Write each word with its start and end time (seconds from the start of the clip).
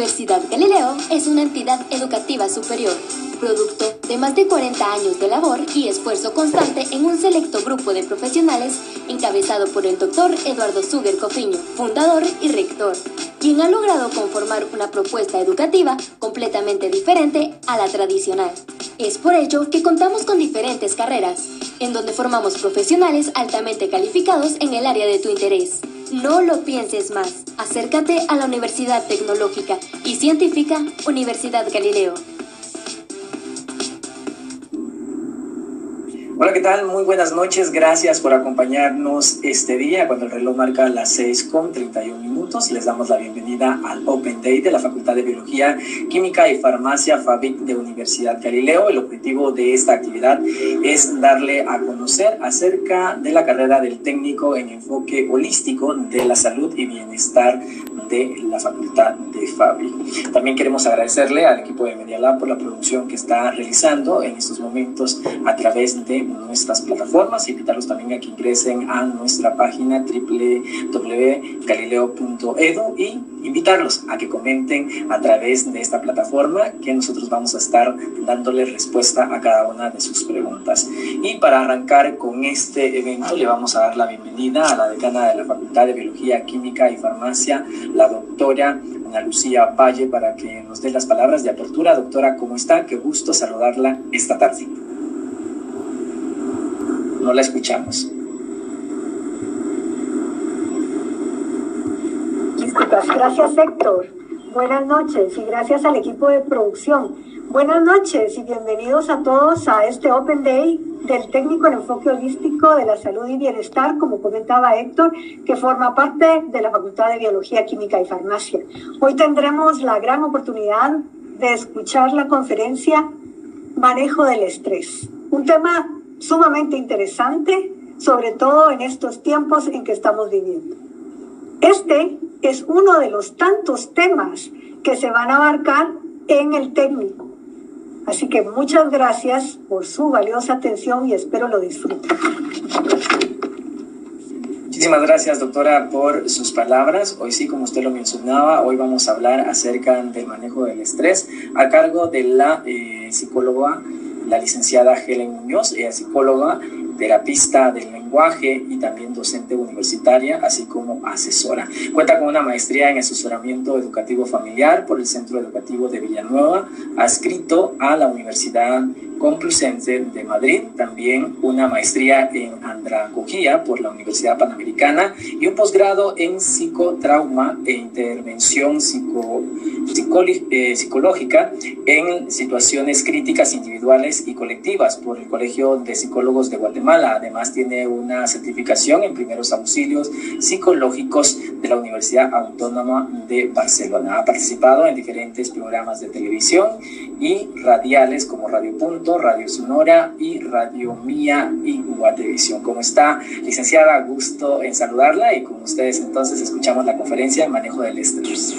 Universidad 0.00 0.40
Galileo 0.50 0.96
es 1.10 1.26
una 1.26 1.42
entidad 1.42 1.78
educativa 1.90 2.48
superior, 2.48 2.96
producto 3.38 3.84
de 4.08 4.16
más 4.16 4.34
de 4.34 4.46
40 4.46 4.94
años 4.94 5.20
de 5.20 5.28
labor 5.28 5.60
y 5.74 5.88
esfuerzo 5.88 6.32
constante 6.32 6.86
en 6.90 7.04
un 7.04 7.20
selecto 7.20 7.60
grupo 7.62 7.92
de 7.92 8.02
profesionales 8.04 8.78
encabezado 9.10 9.66
por 9.66 9.84
el 9.84 9.98
doctor 9.98 10.34
Eduardo 10.46 10.82
Suger 10.82 11.18
Cofiño, 11.18 11.58
fundador 11.76 12.22
y 12.40 12.48
rector, 12.48 12.96
quien 13.40 13.60
ha 13.60 13.68
logrado 13.68 14.08
conformar 14.08 14.64
una 14.72 14.90
propuesta 14.90 15.38
educativa 15.38 15.98
completamente 16.18 16.88
diferente 16.88 17.52
a 17.66 17.76
la 17.76 17.86
tradicional. 17.86 18.52
Es 18.96 19.18
por 19.18 19.34
ello 19.34 19.68
que 19.68 19.82
contamos 19.82 20.24
con 20.24 20.38
diferentes 20.38 20.94
carreras, 20.94 21.42
en 21.78 21.92
donde 21.92 22.14
formamos 22.14 22.56
profesionales 22.56 23.32
altamente 23.34 23.90
calificados 23.90 24.54
en 24.60 24.72
el 24.72 24.86
área 24.86 25.06
de 25.06 25.18
tu 25.18 25.28
interés. 25.28 25.80
No 26.12 26.40
lo 26.42 26.64
pienses 26.64 27.12
más. 27.12 27.44
Acércate 27.56 28.26
a 28.28 28.34
la 28.34 28.46
Universidad 28.46 29.06
Tecnológica 29.06 29.78
y 30.04 30.16
Científica 30.16 30.84
Universidad 31.06 31.72
Galileo. 31.72 32.14
Hola, 36.42 36.54
¿qué 36.54 36.60
tal? 36.60 36.86
Muy 36.86 37.04
buenas 37.04 37.34
noches. 37.34 37.70
Gracias 37.70 38.18
por 38.18 38.32
acompañarnos 38.32 39.40
este 39.42 39.76
día 39.76 40.06
cuando 40.06 40.24
el 40.24 40.30
reloj 40.30 40.56
marca 40.56 40.88
las 40.88 41.12
6 41.12 41.44
con 41.44 41.70
31 41.70 42.18
minutos. 42.18 42.70
Les 42.72 42.86
damos 42.86 43.10
la 43.10 43.18
bienvenida 43.18 43.78
al 43.84 44.08
Open 44.08 44.40
Day 44.40 44.62
de 44.62 44.70
la 44.70 44.78
Facultad 44.78 45.14
de 45.14 45.20
Biología, 45.20 45.76
Química 46.08 46.48
y 46.48 46.56
Farmacia 46.56 47.18
FABIC 47.18 47.58
de 47.58 47.76
Universidad 47.76 48.42
Galileo. 48.42 48.88
El 48.88 48.96
objetivo 48.96 49.52
de 49.52 49.74
esta 49.74 49.92
actividad 49.92 50.40
es 50.82 51.20
darle 51.20 51.60
a 51.60 51.78
conocer 51.80 52.38
acerca 52.40 53.18
de 53.22 53.32
la 53.32 53.44
carrera 53.44 53.82
del 53.82 53.98
técnico 53.98 54.56
en 54.56 54.70
enfoque 54.70 55.28
holístico 55.30 55.92
de 55.94 56.24
la 56.24 56.36
salud 56.36 56.72
y 56.74 56.86
bienestar 56.86 57.60
de 58.08 58.36
la 58.48 58.58
Facultad 58.58 59.12
de 59.12 59.46
FABIC. 59.46 60.32
También 60.32 60.56
queremos 60.56 60.86
agradecerle 60.86 61.44
al 61.44 61.60
equipo 61.60 61.84
de 61.84 61.96
Media 61.96 62.18
Lab 62.18 62.38
por 62.38 62.48
la 62.48 62.56
producción 62.56 63.08
que 63.08 63.14
está 63.14 63.50
realizando 63.50 64.22
en 64.22 64.36
estos 64.36 64.58
momentos 64.58 65.20
a 65.44 65.54
través 65.54 66.06
de 66.06 66.29
nuestras 66.30 66.82
plataformas. 66.82 67.48
Invitarlos 67.48 67.86
también 67.86 68.12
a 68.12 68.20
que 68.20 68.28
ingresen 68.28 68.90
a 68.90 69.04
nuestra 69.04 69.56
página 69.56 70.04
www.galileo.edu 70.04 72.94
y 72.96 73.20
invitarlos 73.42 74.04
a 74.08 74.18
que 74.18 74.28
comenten 74.28 75.10
a 75.10 75.20
través 75.20 75.72
de 75.72 75.80
esta 75.80 76.00
plataforma 76.00 76.72
que 76.82 76.92
nosotros 76.92 77.28
vamos 77.28 77.54
a 77.54 77.58
estar 77.58 77.94
dándole 78.24 78.64
respuesta 78.64 79.34
a 79.34 79.40
cada 79.40 79.68
una 79.68 79.90
de 79.90 80.00
sus 80.00 80.24
preguntas. 80.24 80.88
Y 81.22 81.38
para 81.38 81.60
arrancar 81.60 82.16
con 82.16 82.44
este 82.44 82.98
evento 82.98 83.36
le 83.36 83.46
vamos 83.46 83.76
a 83.76 83.80
dar 83.80 83.96
la 83.96 84.06
bienvenida 84.06 84.68
a 84.68 84.76
la 84.76 84.88
decana 84.88 85.28
de 85.28 85.36
la 85.36 85.44
Facultad 85.44 85.86
de 85.86 85.94
Biología, 85.94 86.44
Química 86.44 86.90
y 86.90 86.96
Farmacia, 86.96 87.64
la 87.94 88.08
doctora 88.08 88.80
Ana 89.06 89.20
Lucía 89.22 89.66
Valle, 89.66 90.06
para 90.06 90.36
que 90.36 90.62
nos 90.62 90.82
dé 90.82 90.90
las 90.90 91.06
palabras 91.06 91.42
de 91.42 91.50
apertura. 91.50 91.96
Doctora, 91.96 92.36
¿cómo 92.36 92.56
está? 92.56 92.86
Qué 92.86 92.96
gusto 92.96 93.32
saludarla 93.32 93.98
esta 94.12 94.38
tarde. 94.38 94.66
No 97.20 97.34
la 97.34 97.42
escuchamos. 97.42 98.10
Disculpas, 102.56 103.06
gracias 103.08 103.58
Héctor. 103.58 104.06
Buenas 104.54 104.86
noches 104.86 105.36
y 105.36 105.44
gracias 105.44 105.84
al 105.84 105.96
equipo 105.96 106.28
de 106.28 106.40
producción. 106.40 107.14
Buenas 107.50 107.82
noches 107.82 108.38
y 108.38 108.42
bienvenidos 108.42 109.10
a 109.10 109.22
todos 109.22 109.68
a 109.68 109.84
este 109.84 110.10
Open 110.10 110.42
Day 110.42 110.80
del 111.04 111.30
técnico 111.30 111.66
en 111.66 111.74
enfoque 111.74 112.08
holístico 112.08 112.74
de 112.76 112.86
la 112.86 112.96
salud 112.96 113.28
y 113.28 113.36
bienestar, 113.36 113.98
como 113.98 114.22
comentaba 114.22 114.76
Héctor, 114.76 115.12
que 115.44 115.56
forma 115.56 115.94
parte 115.94 116.44
de 116.48 116.62
la 116.62 116.70
Facultad 116.70 117.12
de 117.12 117.18
Biología, 117.18 117.66
Química 117.66 118.00
y 118.00 118.06
Farmacia. 118.06 118.60
Hoy 119.00 119.14
tendremos 119.14 119.82
la 119.82 119.98
gran 119.98 120.22
oportunidad 120.22 120.92
de 121.38 121.52
escuchar 121.52 122.14
la 122.14 122.28
conferencia 122.28 123.10
Manejo 123.76 124.24
del 124.24 124.42
estrés, 124.42 125.08
un 125.30 125.44
tema 125.44 125.99
sumamente 126.20 126.76
interesante, 126.76 127.72
sobre 127.98 128.32
todo 128.32 128.70
en 128.70 128.82
estos 128.82 129.22
tiempos 129.22 129.66
en 129.66 129.82
que 129.82 129.92
estamos 129.92 130.30
viviendo. 130.30 130.76
Este 131.60 132.18
es 132.42 132.64
uno 132.68 133.00
de 133.00 133.10
los 133.10 133.36
tantos 133.36 133.92
temas 133.92 134.50
que 134.84 134.96
se 134.96 135.10
van 135.10 135.30
a 135.30 135.36
abarcar 135.36 135.90
en 136.28 136.54
el 136.54 136.72
técnico. 136.72 137.26
Así 138.06 138.28
que 138.28 138.42
muchas 138.42 138.90
gracias 138.90 139.58
por 139.68 139.84
su 139.84 140.10
valiosa 140.10 140.54
atención 140.54 141.08
y 141.08 141.14
espero 141.14 141.48
lo 141.48 141.60
disfruten. 141.60 142.10
Muchísimas 144.64 145.02
gracias, 145.02 145.40
doctora, 145.40 145.90
por 145.90 146.30
sus 146.30 146.52
palabras. 146.52 147.18
Hoy 147.20 147.32
sí, 147.32 147.46
como 147.46 147.64
usted 147.64 147.82
lo 147.82 147.90
mencionaba, 147.90 148.62
hoy 148.62 148.76
vamos 148.76 149.08
a 149.08 149.12
hablar 149.12 149.40
acerca 149.40 150.02
del 150.02 150.26
manejo 150.26 150.64
del 150.64 150.80
estrés 150.80 151.28
a 151.54 151.68
cargo 151.68 152.06
de 152.06 152.22
la 152.22 152.62
eh, 152.64 153.08
psicóloga 153.10 153.82
la 154.30 154.38
licenciada 154.38 154.94
Helen 154.94 155.32
Muñoz, 155.32 155.74
es 155.76 155.96
psicóloga, 155.96 156.60
terapista 156.96 157.72
del 157.72 157.90
lenguaje 157.90 158.64
y 158.68 158.78
también 158.78 159.12
docente 159.12 159.56
universitaria, 159.56 160.38
así 160.42 160.66
como 160.66 161.04
asesora. 161.04 161.66
Cuenta 161.92 162.18
con 162.18 162.28
una 162.28 162.40
maestría 162.40 162.90
en 162.90 162.98
asesoramiento 162.98 163.76
educativo 163.76 164.24
familiar 164.26 164.86
por 164.86 165.00
el 165.00 165.06
Centro 165.06 165.40
Educativo 165.40 165.88
de 165.88 166.00
Villanueva, 166.00 166.68
ha 166.96 167.04
escrito 167.04 167.74
a 167.80 167.96
la 167.96 168.06
Universidad 168.06 168.84
Complutense 169.20 170.00
de 170.00 170.24
Madrid, 170.24 170.62
también 170.78 171.36
una 171.42 171.68
maestría 171.68 172.30
en 172.32 172.64
andragogía 172.64 173.62
por 173.64 173.78
la 173.82 173.90
Universidad 173.90 174.38
Panamericana 174.38 175.14
y 175.18 175.46
un 175.46 175.54
posgrado 175.54 176.14
en 176.16 176.40
psicotrauma 176.40 177.58
e 177.66 177.72
intervención 177.72 178.80
psico, 178.80 179.42
eh, 180.50 180.74
psicológica 180.74 181.52
en 181.84 182.30
situaciones 182.30 183.04
críticas 183.04 183.52
individuales 183.52 184.26
y 184.26 184.32
colectivas 184.32 184.96
por 184.96 185.18
el 185.18 185.26
Colegio 185.26 185.76
de 185.76 185.94
Psicólogos 185.94 186.48
de 186.48 186.56
Guatemala. 186.56 187.16
Además 187.16 187.52
tiene 187.52 187.86
una 187.86 188.26
certificación 188.26 189.04
en 189.04 189.12
primeros 189.12 189.52
auxilios 189.52 190.10
psicológicos 190.38 191.38
de 191.60 191.68
la 191.68 191.76
Universidad 191.76 192.34
Autónoma 192.34 193.06
de 193.28 193.50
Barcelona. 193.52 194.18
Ha 194.18 194.24
participado 194.24 194.86
en 194.86 194.94
diferentes 194.94 195.50
programas 195.50 196.00
de 196.00 196.08
televisión 196.08 196.68
y 197.20 197.48
radiales 197.62 198.24
como 198.24 198.48
Radio 198.48 198.76
Punto, 198.78 199.09
Radio 199.18 199.48
Sonora 199.48 200.12
y 200.18 200.38
Radio 200.40 200.94
Mía 200.94 201.52
y 201.64 201.78
Guatevisión. 201.78 202.62
¿Cómo 202.62 202.80
está, 202.80 203.20
licenciada? 203.42 204.00
Gusto 204.02 204.62
en 204.62 204.74
saludarla 204.74 205.34
y 205.34 205.42
con 205.42 205.62
ustedes 205.62 206.00
entonces 206.00 206.40
escuchamos 206.40 206.84
la 206.84 206.96
conferencia 206.96 207.44
de 207.44 207.50
manejo 207.50 207.82
del 207.82 207.98
estrés. 207.98 208.54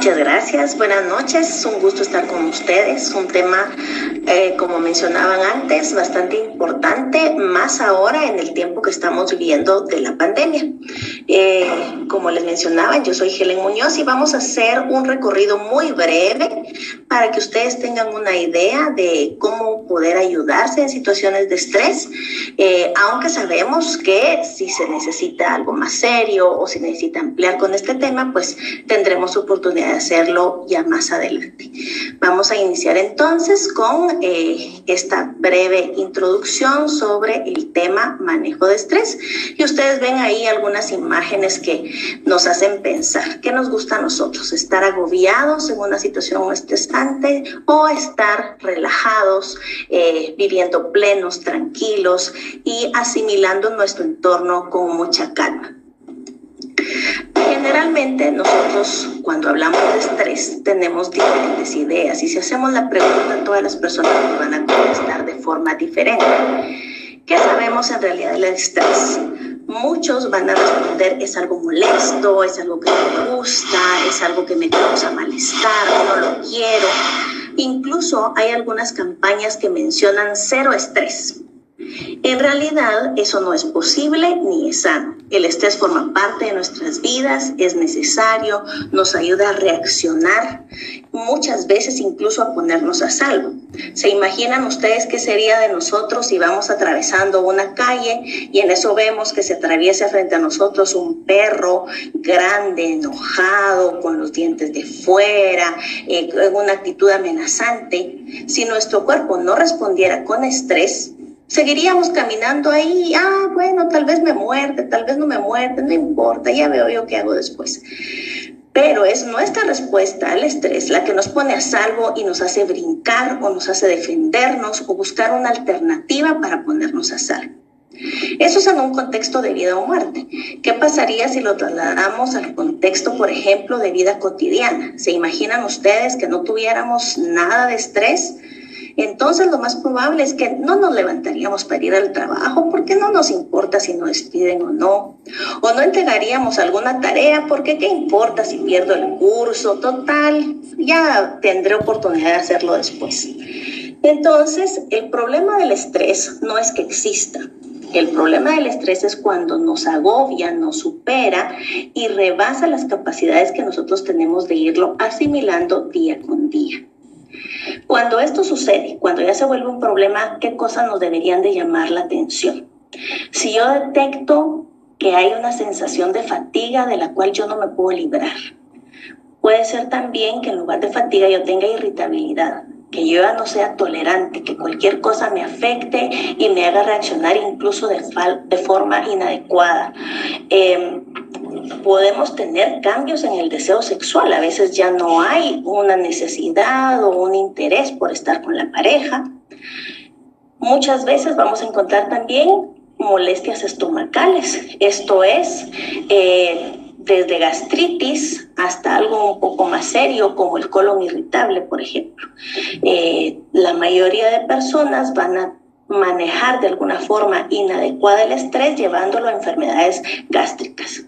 Muchas 0.00 0.16
gracias, 0.16 0.78
buenas 0.78 1.04
noches, 1.04 1.58
es 1.58 1.66
un 1.66 1.78
gusto 1.78 2.00
estar 2.00 2.26
con 2.26 2.46
ustedes. 2.46 3.12
Un 3.12 3.28
tema, 3.28 3.70
eh, 4.26 4.54
como 4.58 4.78
mencionaban 4.78 5.40
antes, 5.42 5.92
bastante 5.94 6.38
importante, 6.38 7.34
más 7.34 7.82
ahora 7.82 8.24
en 8.24 8.38
el 8.38 8.54
tiempo 8.54 8.80
que 8.80 8.88
estamos 8.88 9.30
viviendo 9.32 9.82
de 9.82 10.00
la 10.00 10.16
pandemia. 10.16 10.72
Eh, 11.28 12.06
como 12.08 12.30
les 12.30 12.44
mencionaba, 12.46 13.02
yo 13.02 13.12
soy 13.12 13.28
Helen 13.28 13.58
Muñoz 13.58 13.98
y 13.98 14.02
vamos 14.02 14.32
a 14.32 14.38
hacer 14.38 14.80
un 14.88 15.04
recorrido 15.04 15.58
muy 15.58 15.92
breve 15.92 16.48
para 17.06 17.30
que 17.30 17.38
ustedes 17.38 17.78
tengan 17.78 18.14
una 18.14 18.34
idea 18.34 18.94
de 18.96 19.36
cómo 19.38 19.86
poder 19.86 20.16
ayudarse 20.16 20.80
en 20.80 20.88
situaciones 20.88 21.50
de 21.50 21.56
estrés, 21.56 22.08
eh, 22.56 22.90
aunque 22.96 23.28
sabemos 23.28 23.98
que 23.98 24.40
si 24.44 24.70
se 24.70 24.88
necesita 24.88 25.54
algo 25.54 25.74
más 25.74 25.92
serio 25.92 26.58
o 26.58 26.66
si 26.66 26.80
necesita 26.80 27.20
ampliar 27.20 27.58
con 27.58 27.74
este 27.74 27.94
tema, 27.96 28.32
pues 28.32 28.56
tendremos 28.86 29.36
oportunidad 29.36 29.89
hacerlo 29.92 30.64
ya 30.68 30.82
más 30.82 31.10
adelante. 31.10 31.70
Vamos 32.20 32.50
a 32.50 32.56
iniciar 32.56 32.96
entonces 32.96 33.72
con 33.72 34.18
eh, 34.22 34.82
esta 34.86 35.34
breve 35.38 35.92
introducción 35.96 36.88
sobre 36.88 37.42
el 37.46 37.72
tema 37.72 38.18
manejo 38.20 38.66
de 38.66 38.74
estrés. 38.76 39.18
Y 39.56 39.64
ustedes 39.64 40.00
ven 40.00 40.16
ahí 40.16 40.46
algunas 40.46 40.92
imágenes 40.92 41.58
que 41.58 42.20
nos 42.24 42.46
hacen 42.46 42.82
pensar 42.82 43.40
qué 43.40 43.52
nos 43.52 43.70
gusta 43.70 43.96
a 43.96 44.02
nosotros, 44.02 44.52
estar 44.52 44.84
agobiados 44.84 45.70
en 45.70 45.78
una 45.78 45.98
situación 45.98 46.52
estresante 46.52 47.44
o 47.66 47.88
estar 47.88 48.56
relajados, 48.60 49.58
eh, 49.88 50.34
viviendo 50.36 50.92
plenos, 50.92 51.40
tranquilos 51.40 52.32
y 52.64 52.90
asimilando 52.94 53.70
nuestro 53.70 54.04
entorno 54.04 54.70
con 54.70 54.96
mucha 54.96 55.32
calma. 55.34 55.79
Generalmente 57.34 58.30
nosotros 58.32 59.08
cuando 59.22 59.50
hablamos 59.50 59.80
de 59.92 59.98
estrés 60.00 60.62
tenemos 60.64 61.10
diferentes 61.10 61.74
ideas 61.74 62.22
y 62.22 62.28
si 62.28 62.38
hacemos 62.38 62.72
la 62.72 62.88
pregunta 62.88 63.44
todas 63.44 63.62
las 63.62 63.76
personas 63.76 64.12
nos 64.24 64.38
van 64.38 64.54
a 64.54 64.66
contestar 64.66 65.26
de 65.26 65.34
forma 65.34 65.74
diferente. 65.74 66.24
¿Qué 67.26 67.38
sabemos 67.38 67.90
en 67.90 68.02
realidad 68.02 68.32
del 68.32 68.44
estrés? 68.44 69.20
Muchos 69.66 70.30
van 70.30 70.50
a 70.50 70.54
responder 70.54 71.18
es 71.20 71.36
algo 71.36 71.60
molesto, 71.60 72.42
es 72.42 72.58
algo 72.58 72.80
que 72.80 72.90
no 72.90 73.24
me 73.24 73.36
gusta, 73.36 73.78
es 74.08 74.20
algo 74.22 74.44
que 74.44 74.56
me 74.56 74.68
causa 74.68 75.12
malestar, 75.12 75.86
no 76.08 76.16
lo 76.16 76.40
quiero. 76.40 76.88
Incluso 77.56 78.32
hay 78.36 78.50
algunas 78.50 78.92
campañas 78.92 79.56
que 79.56 79.70
mencionan 79.70 80.34
cero 80.34 80.72
estrés. 80.72 81.42
En 81.78 82.38
realidad, 82.38 83.12
eso 83.16 83.40
no 83.40 83.54
es 83.54 83.64
posible 83.64 84.36
ni 84.36 84.70
es 84.70 84.82
sano. 84.82 85.19
El 85.30 85.44
estrés 85.44 85.76
forma 85.76 86.12
parte 86.12 86.46
de 86.46 86.52
nuestras 86.52 87.00
vidas, 87.00 87.52
es 87.56 87.76
necesario, 87.76 88.64
nos 88.90 89.14
ayuda 89.14 89.50
a 89.50 89.52
reaccionar, 89.52 90.64
muchas 91.12 91.68
veces 91.68 92.00
incluso 92.00 92.42
a 92.42 92.52
ponernos 92.52 93.00
a 93.00 93.10
salvo. 93.10 93.52
¿Se 93.94 94.08
imaginan 94.08 94.64
ustedes 94.64 95.06
qué 95.06 95.20
sería 95.20 95.60
de 95.60 95.68
nosotros 95.68 96.26
si 96.26 96.38
vamos 96.38 96.68
atravesando 96.68 97.42
una 97.42 97.74
calle 97.74 98.20
y 98.24 98.58
en 98.58 98.72
eso 98.72 98.94
vemos 98.94 99.32
que 99.32 99.44
se 99.44 99.54
atraviesa 99.54 100.08
frente 100.08 100.34
a 100.34 100.40
nosotros 100.40 100.96
un 100.96 101.24
perro 101.24 101.86
grande, 102.14 102.92
enojado, 102.94 104.00
con 104.00 104.18
los 104.18 104.32
dientes 104.32 104.72
de 104.72 104.84
fuera, 104.84 105.76
eh, 106.08 106.28
en 106.32 106.56
una 106.56 106.72
actitud 106.72 107.08
amenazante? 107.08 108.44
Si 108.48 108.64
nuestro 108.64 109.04
cuerpo 109.04 109.36
no 109.36 109.54
respondiera 109.54 110.24
con 110.24 110.42
estrés, 110.42 111.12
seguiríamos 111.50 112.10
caminando 112.10 112.70
ahí, 112.70 113.12
ah, 113.14 113.50
bueno, 113.52 113.88
tal 113.88 114.04
vez 114.04 114.22
me 114.22 114.32
muerde, 114.32 114.84
tal 114.84 115.04
vez 115.04 115.18
no 115.18 115.26
me 115.26 115.38
muerde, 115.38 115.82
no 115.82 115.92
importa, 115.92 116.52
ya 116.52 116.68
veo 116.68 116.88
yo 116.88 117.06
qué 117.06 117.16
hago 117.16 117.34
después. 117.34 117.82
Pero 118.72 119.04
es 119.04 119.26
nuestra 119.26 119.64
respuesta 119.64 120.30
al 120.30 120.44
estrés 120.44 120.90
la 120.90 121.02
que 121.02 121.12
nos 121.12 121.28
pone 121.28 121.52
a 121.54 121.60
salvo 121.60 122.14
y 122.16 122.22
nos 122.22 122.40
hace 122.40 122.64
brincar 122.64 123.40
o 123.42 123.50
nos 123.50 123.68
hace 123.68 123.88
defendernos 123.88 124.84
o 124.86 124.94
buscar 124.94 125.32
una 125.32 125.50
alternativa 125.50 126.40
para 126.40 126.64
ponernos 126.64 127.10
a 127.12 127.18
salvo. 127.18 127.54
Eso 128.38 128.60
es 128.60 128.66
en 128.68 128.78
un 128.78 128.94
contexto 128.94 129.42
de 129.42 129.52
vida 129.52 129.76
o 129.76 129.86
muerte. 129.86 130.28
¿Qué 130.62 130.72
pasaría 130.74 131.28
si 131.28 131.40
lo 131.40 131.56
trasladamos 131.56 132.36
al 132.36 132.54
contexto, 132.54 133.16
por 133.16 133.28
ejemplo, 133.28 133.78
de 133.78 133.90
vida 133.90 134.20
cotidiana? 134.20 134.94
¿Se 134.96 135.10
imaginan 135.10 135.64
ustedes 135.64 136.14
que 136.14 136.28
no 136.28 136.42
tuviéramos 136.42 137.18
nada 137.18 137.66
de 137.66 137.74
estrés? 137.74 138.36
Entonces 138.96 139.48
lo 139.50 139.58
más 139.58 139.76
probable 139.76 140.22
es 140.22 140.34
que 140.34 140.50
no 140.50 140.76
nos 140.76 140.94
levantaríamos 140.94 141.64
para 141.64 141.84
ir 141.84 141.94
al 141.94 142.12
trabajo 142.12 142.68
porque 142.70 142.96
no 142.96 143.10
nos 143.10 143.30
importa 143.30 143.80
si 143.80 143.94
nos 143.94 144.08
despiden 144.08 144.62
o 144.62 144.70
no. 144.70 145.18
O 145.60 145.72
no 145.72 145.80
entregaríamos 145.80 146.58
alguna 146.58 147.00
tarea 147.00 147.46
porque 147.48 147.78
qué 147.78 147.88
importa 147.88 148.44
si 148.44 148.58
pierdo 148.58 148.94
el 148.94 149.16
curso, 149.18 149.78
total, 149.78 150.56
ya 150.78 151.38
tendré 151.40 151.74
oportunidad 151.74 152.30
de 152.30 152.36
hacerlo 152.36 152.74
después. 152.74 153.28
Entonces, 154.02 154.82
el 154.90 155.10
problema 155.10 155.58
del 155.58 155.72
estrés 155.72 156.38
no 156.42 156.56
es 156.56 156.72
que 156.72 156.82
exista. 156.82 157.40
El 157.92 158.08
problema 158.10 158.52
del 158.52 158.66
estrés 158.66 159.02
es 159.02 159.16
cuando 159.16 159.58
nos 159.58 159.86
agobia, 159.86 160.52
nos 160.52 160.78
supera 160.78 161.56
y 161.92 162.06
rebasa 162.08 162.68
las 162.68 162.84
capacidades 162.84 163.50
que 163.50 163.62
nosotros 163.62 164.04
tenemos 164.04 164.46
de 164.46 164.54
irlo 164.54 164.94
asimilando 165.00 165.88
día 165.88 166.20
con 166.20 166.50
día. 166.50 166.86
Cuando 167.86 168.20
esto 168.20 168.44
sucede, 168.44 168.98
cuando 169.00 169.22
ya 169.22 169.34
se 169.34 169.44
vuelve 169.44 169.68
un 169.68 169.80
problema, 169.80 170.38
¿qué 170.40 170.56
cosas 170.56 170.86
nos 170.86 171.00
deberían 171.00 171.42
de 171.42 171.54
llamar 171.54 171.90
la 171.90 172.02
atención? 172.02 172.68
Si 173.30 173.54
yo 173.54 173.68
detecto 173.72 174.66
que 174.98 175.14
hay 175.14 175.32
una 175.38 175.52
sensación 175.52 176.12
de 176.12 176.22
fatiga 176.22 176.86
de 176.86 176.96
la 176.96 177.12
cual 177.12 177.32
yo 177.32 177.46
no 177.46 177.56
me 177.56 177.68
puedo 177.68 177.96
librar, 177.96 178.36
puede 179.40 179.64
ser 179.64 179.88
también 179.88 180.42
que 180.42 180.50
en 180.50 180.58
lugar 180.58 180.80
de 180.80 180.92
fatiga 180.92 181.28
yo 181.28 181.42
tenga 181.42 181.66
irritabilidad, 181.66 182.64
que 182.90 183.08
yo 183.08 183.22
ya 183.22 183.34
no 183.34 183.46
sea 183.46 183.76
tolerante, 183.76 184.42
que 184.42 184.56
cualquier 184.56 185.00
cosa 185.00 185.30
me 185.30 185.42
afecte 185.42 186.10
y 186.38 186.48
me 186.50 186.66
haga 186.66 186.82
reaccionar 186.82 187.36
incluso 187.36 187.88
de, 187.88 188.02
de 188.46 188.56
forma 188.58 189.08
inadecuada. 189.08 189.92
Eh, 190.50 191.00
podemos 191.82 192.34
tener 192.34 192.80
cambios 192.80 193.24
en 193.24 193.34
el 193.34 193.48
deseo 193.48 193.82
sexual. 193.82 194.32
A 194.32 194.40
veces 194.40 194.76
ya 194.76 194.90
no 194.90 195.20
hay 195.20 195.62
una 195.64 195.96
necesidad 195.96 197.02
o 197.04 197.10
un 197.10 197.34
interés 197.34 197.92
por 197.92 198.12
estar 198.12 198.42
con 198.42 198.56
la 198.56 198.70
pareja. 198.70 199.24
Muchas 200.58 201.04
veces 201.04 201.36
vamos 201.36 201.62
a 201.62 201.66
encontrar 201.66 202.08
también 202.08 202.48
molestias 202.98 203.64
estomacales. 203.64 204.76
Esto 204.78 205.24
es 205.24 205.68
eh, 206.08 206.89
desde 207.04 207.38
gastritis 207.38 208.48
hasta 208.56 208.96
algo 208.96 209.32
un 209.32 209.40
poco 209.40 209.64
más 209.64 209.86
serio 209.86 210.34
como 210.36 210.58
el 210.58 210.68
colon 210.68 211.02
irritable, 211.02 211.62
por 211.62 211.80
ejemplo. 211.80 212.28
Eh, 212.82 213.38
la 213.52 213.74
mayoría 213.74 214.28
de 214.30 214.46
personas 214.46 215.14
van 215.14 215.36
a 215.38 215.54
manejar 215.88 216.60
de 216.60 216.68
alguna 216.68 217.00
forma 217.00 217.46
inadecuada 217.50 218.22
el 218.22 218.32
estrés 218.32 218.76
llevándolo 218.76 219.28
a 219.28 219.32
enfermedades 219.32 220.02
gástricas. 220.28 221.04